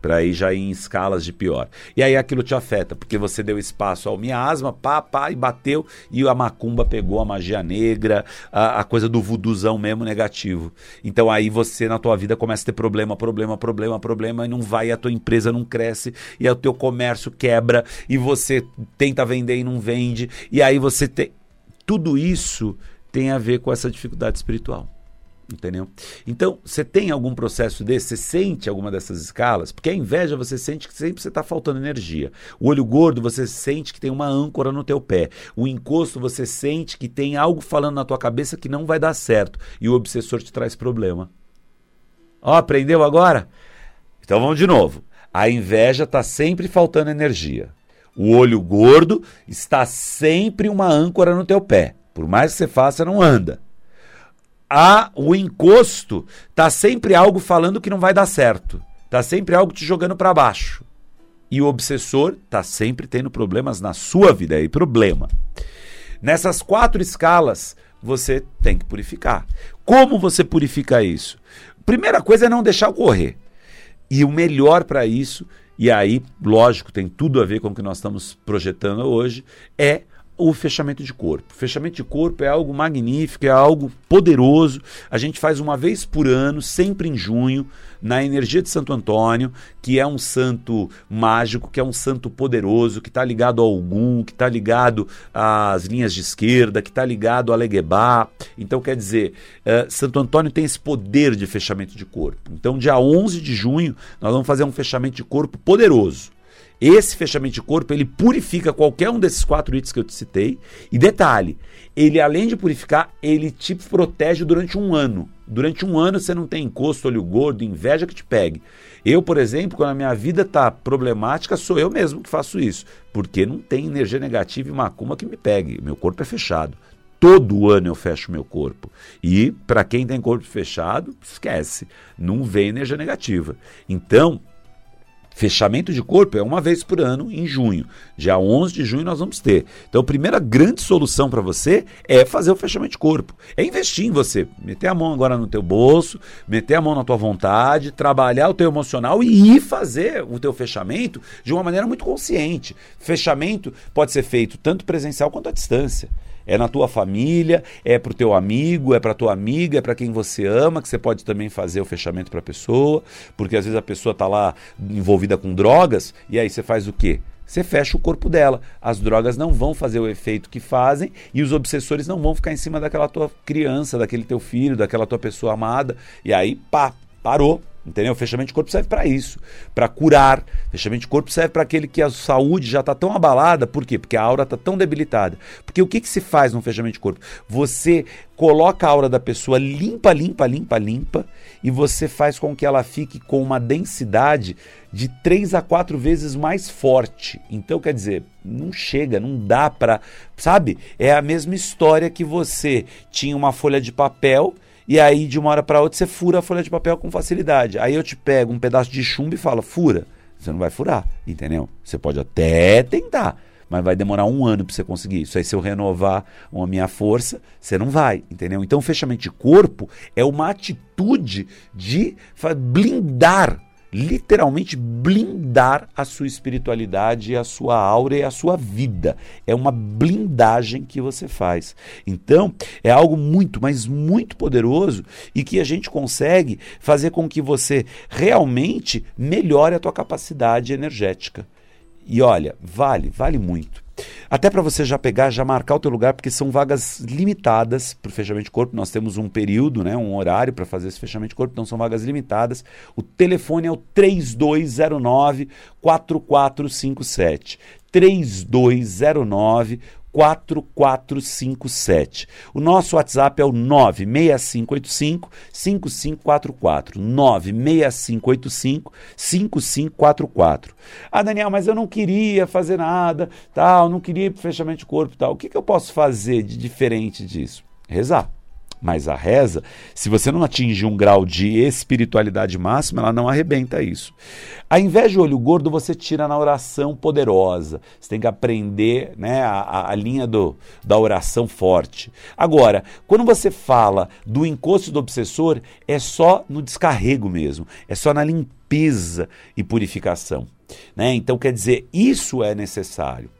[0.00, 1.68] Para ir já em escalas de pior.
[1.96, 5.86] E aí aquilo te afeta, porque você deu espaço ao miasma, pá, pá, e bateu,
[6.10, 10.72] e a macumba pegou a magia negra, a, a coisa do vuduzão mesmo negativo.
[11.02, 14.60] Então aí você na tua vida começa a ter problema, problema, problema, problema, e não
[14.60, 18.64] vai, e a tua empresa não cresce, e o teu comércio quebra, e você
[18.96, 21.32] tenta vender e não vende, e aí você tem.
[21.86, 22.76] Tudo isso
[23.10, 24.97] tem a ver com essa dificuldade espiritual.
[25.50, 25.88] Entendeu?
[26.26, 28.08] Então, você tem algum processo desse?
[28.08, 29.72] Você sente alguma dessas escalas?
[29.72, 32.30] Porque a inveja você sente que sempre você está faltando energia.
[32.60, 35.30] O olho gordo você sente que tem uma âncora no teu pé.
[35.56, 39.14] O encosto você sente que tem algo falando na tua cabeça que não vai dar
[39.14, 39.58] certo.
[39.80, 41.30] E o obsessor te traz problema.
[42.42, 43.48] Ó, aprendeu agora?
[44.22, 45.02] Então vamos de novo.
[45.32, 47.70] A inveja está sempre faltando energia.
[48.14, 51.94] O olho gordo está sempre uma âncora no teu pé.
[52.12, 53.66] Por mais que você faça, não anda
[54.68, 58.82] a, o encosto tá sempre algo falando que não vai dar certo.
[59.08, 60.84] Tá sempre algo te jogando para baixo.
[61.50, 64.56] E o obsessor tá sempre tendo problemas na sua vida.
[64.56, 65.28] Aí problema.
[66.20, 69.46] Nessas quatro escalas, você tem que purificar.
[69.84, 71.38] Como você purifica isso?
[71.86, 73.36] Primeira coisa é não deixar ocorrer.
[74.10, 75.46] E o melhor para isso,
[75.78, 79.44] e aí, lógico, tem tudo a ver com o que nós estamos projetando hoje,
[79.78, 80.02] é
[80.38, 81.52] o fechamento de corpo.
[81.52, 84.80] Fechamento de corpo é algo magnífico, é algo poderoso.
[85.10, 87.66] A gente faz uma vez por ano, sempre em junho,
[88.00, 93.00] na energia de Santo Antônio, que é um santo mágico, que é um santo poderoso,
[93.00, 97.52] que está ligado ao Ogum, que está ligado às linhas de esquerda, que está ligado
[97.52, 98.28] a Leguebá.
[98.56, 99.32] Então, quer dizer,
[99.66, 102.52] uh, Santo Antônio tem esse poder de fechamento de corpo.
[102.52, 106.37] Então, dia 11 de junho, nós vamos fazer um fechamento de corpo poderoso.
[106.80, 110.58] Esse fechamento de corpo, ele purifica qualquer um desses quatro itens que eu te citei.
[110.92, 111.58] E detalhe,
[111.96, 115.28] ele além de purificar, ele te protege durante um ano.
[115.46, 118.62] Durante um ano você não tem encosto, olho gordo, inveja que te pegue.
[119.04, 122.84] Eu, por exemplo, quando a minha vida está problemática, sou eu mesmo que faço isso.
[123.12, 125.80] Porque não tem energia negativa e macumba que me pegue.
[125.82, 126.76] Meu corpo é fechado.
[127.18, 128.92] Todo ano eu fecho meu corpo.
[129.20, 131.88] E para quem tem corpo fechado, esquece.
[132.16, 133.56] Não vem energia negativa.
[133.88, 134.40] Então,
[135.38, 137.86] Fechamento de corpo é uma vez por ano, em junho.
[138.16, 139.66] Dia 11 de junho nós vamos ter.
[139.88, 143.36] Então, a primeira grande solução para você é fazer o fechamento de corpo.
[143.56, 144.48] É investir em você.
[144.60, 146.18] Meter a mão agora no teu bolso,
[146.48, 150.52] meter a mão na tua vontade, trabalhar o teu emocional e ir fazer o teu
[150.52, 152.74] fechamento de uma maneira muito consciente.
[152.98, 156.08] Fechamento pode ser feito tanto presencial quanto à distância.
[156.48, 159.94] É na tua família, é para o teu amigo, é para tua amiga, é para
[159.94, 163.04] quem você ama, que você pode também fazer o fechamento para a pessoa,
[163.36, 166.92] porque às vezes a pessoa está lá envolvida com drogas e aí você faz o
[166.92, 167.20] quê?
[167.48, 168.60] Você fecha o corpo dela.
[168.80, 172.52] As drogas não vão fazer o efeito que fazem e os obsessores não vão ficar
[172.52, 175.96] em cima daquela tua criança, daquele teu filho, daquela tua pessoa amada.
[176.22, 176.92] E aí, pá,
[177.22, 177.62] parou.
[177.88, 178.12] Entendeu?
[178.12, 179.40] O fechamento de corpo serve para isso,
[179.74, 180.44] para curar.
[180.70, 183.66] Fechamento de corpo serve para aquele que a saúde já está tão abalada.
[183.66, 183.98] Por quê?
[183.98, 185.38] Porque a aura está tão debilitada.
[185.64, 187.20] Porque o que, que se faz no fechamento de corpo?
[187.48, 188.04] Você
[188.36, 191.26] coloca a aura da pessoa limpa, limpa, limpa, limpa,
[191.64, 194.56] e você faz com que ela fique com uma densidade
[194.92, 197.40] de três a quatro vezes mais forte.
[197.50, 200.00] Então, quer dizer, não chega, não dá para.
[200.36, 200.78] Sabe?
[200.98, 204.54] É a mesma história que você tinha uma folha de papel
[204.88, 207.78] e aí, de uma hora para outra, você fura a folha de papel com facilidade.
[207.78, 210.06] Aí eu te pego um pedaço de chumbo e falo, fura.
[210.38, 211.68] Você não vai furar, entendeu?
[211.84, 213.36] Você pode até tentar,
[213.68, 215.36] mas vai demorar um ano para você conseguir isso.
[215.36, 218.64] Aí, se eu renovar a minha força, você não vai, entendeu?
[218.64, 222.16] Então, fechamento de corpo é uma atitude de
[222.56, 223.60] blindar
[223.92, 229.16] literalmente blindar a sua espiritualidade, a sua aura e a sua vida.
[229.46, 231.74] É uma blindagem que você faz.
[232.06, 237.40] Então, é algo muito, mas muito poderoso e que a gente consegue fazer com que
[237.40, 241.46] você realmente melhore a tua capacidade energética.
[242.06, 243.87] E olha, vale, vale muito.
[244.30, 248.10] Até para você já pegar, já marcar o teu lugar, porque são vagas limitadas para
[248.10, 248.76] o fechamento de corpo.
[248.76, 251.78] Nós temos um período, né, um horário para fazer esse fechamento de corpo, então são
[251.78, 252.64] vagas limitadas.
[252.94, 255.48] O telefone é o 3209
[255.80, 257.58] 4457.
[257.90, 259.80] 3209
[260.18, 262.26] 4457.
[262.52, 267.00] O nosso WhatsApp é o 96585 5544.
[267.00, 270.74] 96585 5544.
[271.12, 274.86] Ah, Daniel, mas eu não queria fazer nada, tal, não queria ir para fechamento de
[274.86, 275.34] corpo, tal.
[275.34, 277.62] O que, que eu posso fazer de diferente disso?
[277.88, 278.37] Rezar.
[278.80, 279.62] Mas a reza,
[279.94, 284.14] se você não atingir um grau de espiritualidade máxima, ela não arrebenta isso.
[284.70, 287.80] A inveja de olho gordo você tira na oração poderosa.
[287.98, 292.12] Você tem que aprender né, a, a linha do, da oração forte.
[292.36, 297.66] Agora, quando você fala do encosto do obsessor, é só no descarrego mesmo.
[297.88, 300.46] É só na limpeza e purificação.
[300.94, 301.14] Né?
[301.14, 303.30] Então, quer dizer, isso é necessário.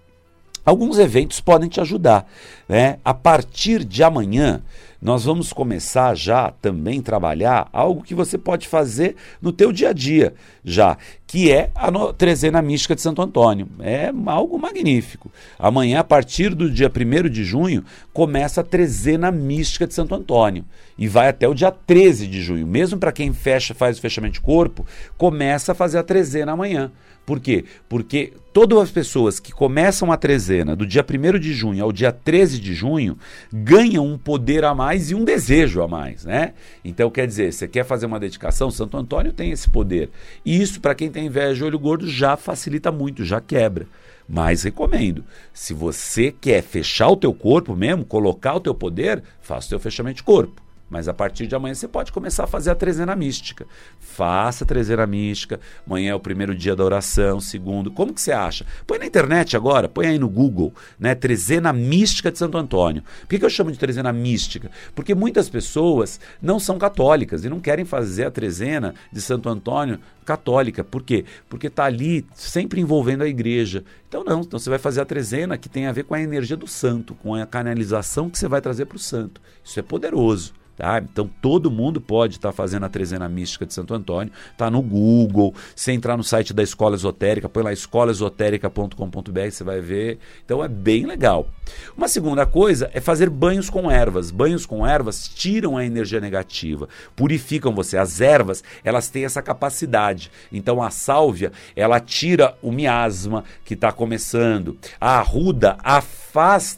[0.64, 2.26] Alguns eventos podem te ajudar.
[2.68, 2.99] Né?
[3.05, 4.62] A partir de amanhã,
[5.01, 9.92] nós vamos começar já também trabalhar algo que você pode fazer no teu dia a
[9.92, 10.34] dia
[10.64, 13.68] já, que é a no, trezena mística de Santo Antônio.
[13.80, 15.30] É algo magnífico.
[15.59, 20.64] Amanhã, a partir do dia 1 de junho, começa a trezena mística de Santo Antônio
[20.99, 22.66] e vai até o dia 13 de junho.
[22.66, 24.84] Mesmo para quem fecha, faz o fechamento de corpo,
[25.16, 26.90] começa a fazer a trezena amanhã.
[27.29, 27.66] Por quê?
[27.91, 32.11] Porque todas as pessoas que começam a trezena do dia 1 de junho ao dia
[32.11, 33.18] 13 de junho
[33.53, 36.55] ganham um poder a mais e um desejo a mais, né?
[36.83, 40.09] Então, quer dizer, você quer fazer uma dedicação, Santo Antônio tem esse poder.
[40.43, 43.87] E isso, para quem tem inveja de olho gordo, já facilita muito, já quebra.
[44.26, 45.22] Mas recomendo,
[45.53, 49.79] se você quer fechar o teu corpo mesmo, colocar o teu poder, faça o teu
[49.79, 50.62] fechamento de corpo.
[50.89, 53.66] Mas a partir de amanhã você pode começar a fazer a trezena mística.
[53.99, 55.61] Faça a trezena mística.
[55.86, 57.91] Amanhã é o primeiro dia da oração, segundo.
[57.91, 58.64] Como que você acha?
[58.86, 61.14] Põe na internet agora, põe aí no Google, né?
[61.14, 63.03] Trezena mística de Santo Antônio.
[63.20, 64.70] Por que, que eu chamo de trezena mística?
[64.95, 69.99] Porque muitas pessoas não são católicas e não querem fazer a trezena de Santo Antônio
[70.24, 70.84] católica.
[70.84, 71.24] Por quê?
[71.49, 73.84] Porque está ali sempre envolvendo a igreja.
[74.09, 76.57] Então não, então você vai fazer a trezena que tem a ver com a energia
[76.57, 79.41] do santo, com a canalização que você vai trazer para o santo.
[79.64, 80.57] Isso é poderoso.
[80.79, 81.01] Tá?
[81.01, 84.33] Então todo mundo pode estar tá fazendo a trezena mística de Santo Antônio.
[84.57, 85.53] Tá no Google.
[85.74, 90.20] Se entrar no site da Escola Esotérica, põe lá escolaesotérica.com.br, você vai ver.
[90.45, 91.49] Então é bem legal.
[91.97, 94.31] Uma segunda coisa é fazer banhos com ervas.
[94.31, 97.99] Banhos com ervas tiram a energia negativa, purificam você.
[97.99, 100.31] As ervas, elas têm essa capacidade.
[100.53, 104.79] Então a sálvia, ela tira o miasma que está começando.
[105.01, 106.18] A arruda afasta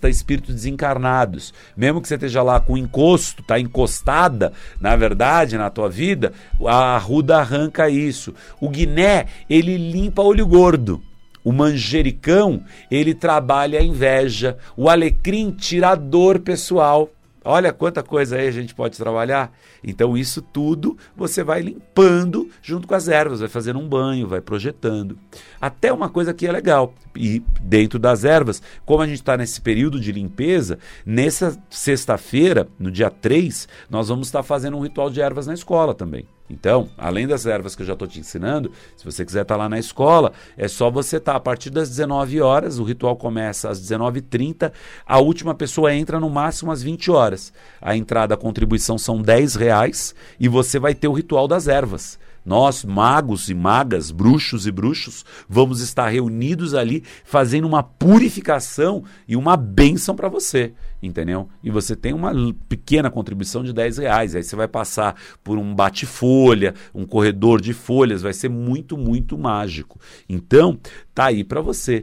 [0.09, 1.53] espíritos desencarnados.
[1.77, 6.33] Mesmo que você esteja lá com encosto, tá encostada, na verdade, na tua vida,
[6.67, 8.35] a arruda arranca isso.
[8.61, 11.03] O guiné, ele limpa olho gordo.
[11.43, 14.59] O manjericão, ele trabalha a inveja.
[14.77, 17.11] O alecrim tira a dor pessoal.
[17.45, 19.53] Olha quanta coisa aí a gente pode trabalhar.
[19.83, 24.41] Então, isso tudo você vai limpando junto com as ervas, vai fazendo um banho, vai
[24.41, 25.19] projetando.
[25.61, 29.61] Até uma coisa que é legal, e dentro das ervas, como a gente está nesse
[29.61, 35.11] período de limpeza, nessa sexta-feira, no dia 3, nós vamos estar tá fazendo um ritual
[35.11, 36.27] de ervas na escola também.
[36.51, 39.59] Então, além das ervas que eu já estou te ensinando, se você quiser estar tá
[39.59, 43.17] lá na escola, é só você estar tá, a partir das 19 horas, o ritual
[43.17, 44.73] começa às 19h30,
[45.07, 47.53] a última pessoa entra no máximo às 20 horas.
[47.81, 52.19] A entrada, a contribuição são 10 reais e você vai ter o ritual das ervas.
[52.51, 59.37] Nós, magos e magas, bruxos e bruxos, vamos estar reunidos ali fazendo uma purificação e
[59.37, 61.49] uma bênção para você, entendeu?
[61.63, 62.33] E você tem uma
[62.69, 64.35] pequena contribuição de 10 reais.
[64.35, 69.39] Aí você vai passar por um bate-folha, um corredor de folhas, vai ser muito, muito
[69.39, 70.01] mágico.
[70.29, 70.77] Então,
[71.15, 72.03] tá aí para você.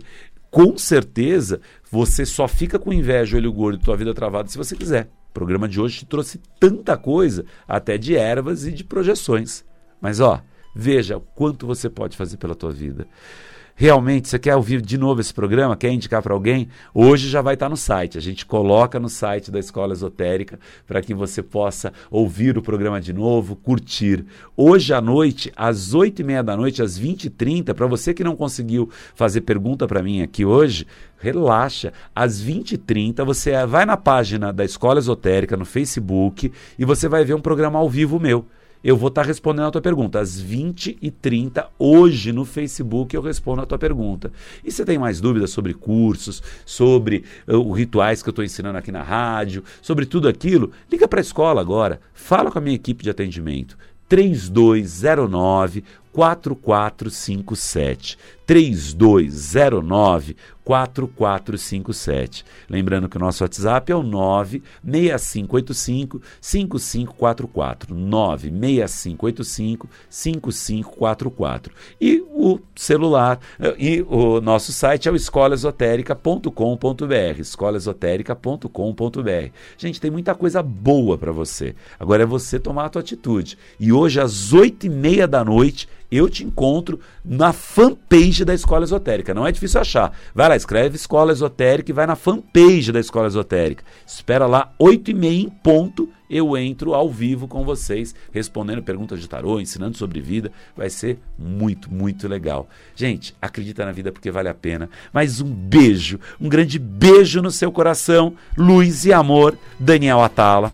[0.50, 1.60] Com certeza,
[1.92, 5.10] você só fica com inveja, olho gordo tua vida travada se você quiser.
[5.30, 9.68] O programa de hoje te trouxe tanta coisa, até de ervas e de projeções.
[10.02, 10.42] Mas ó,
[10.76, 13.08] veja o quanto você pode fazer pela tua vida.
[13.80, 15.78] Realmente, você quer ouvir de novo esse programa?
[15.78, 16.68] Quer indicar para alguém?
[16.96, 18.18] Hoje já vai estar tá no site.
[18.18, 23.00] A gente coloca no site da Escola Esotérica para que você possa ouvir o programa
[23.00, 24.26] de novo, curtir.
[24.56, 28.36] Hoje à noite, às oito e meia da noite, às 20h30, para você que não
[28.36, 30.88] conseguiu fazer pergunta para mim aqui hoje,
[31.20, 31.94] relaxa.
[32.16, 37.36] Às 20h30, você vai na página da Escola Esotérica no Facebook e você vai ver
[37.36, 38.44] um programa ao vivo meu
[38.88, 40.18] eu vou estar tá respondendo a tua pergunta.
[40.18, 44.32] Às 20h30, hoje no Facebook, eu respondo a tua pergunta.
[44.64, 48.78] E você tem mais dúvidas sobre cursos, sobre uh, os rituais que eu estou ensinando
[48.78, 50.72] aqui na rádio, sobre tudo aquilo?
[50.90, 52.00] Liga para a escola agora.
[52.14, 53.78] Fala com a minha equipe de atendimento.
[54.08, 55.84] 3209
[56.18, 58.18] 4457.
[58.48, 62.44] 3209 4457.
[62.70, 67.94] Lembrando que o nosso WhatsApp é o 96585 5544.
[67.94, 71.72] 96585 5544.
[72.02, 77.40] E o celular eh, e o nosso site é o escolaesotérica.com.br.
[77.40, 79.52] escolaesotérica.com.br.
[79.78, 81.76] Gente, tem muita coisa boa para você.
[82.00, 83.56] Agora é você tomar a tua atitude.
[83.80, 88.84] E hoje às oito e meia da noite eu te encontro na fanpage da Escola
[88.84, 89.34] Esotérica.
[89.34, 90.14] Não é difícil achar.
[90.34, 93.84] Vai lá, escreve Escola Esotérica e vai na fanpage da Escola Esotérica.
[94.06, 99.20] Espera lá, 8 e meia em ponto, eu entro ao vivo com vocês, respondendo perguntas
[99.22, 100.52] de tarô, ensinando sobre vida.
[100.76, 102.68] Vai ser muito, muito legal.
[102.96, 104.90] Gente, acredita na vida porque vale a pena.
[105.14, 108.34] Mas um beijo, um grande beijo no seu coração.
[108.58, 110.66] Luz e amor, Daniel Atala.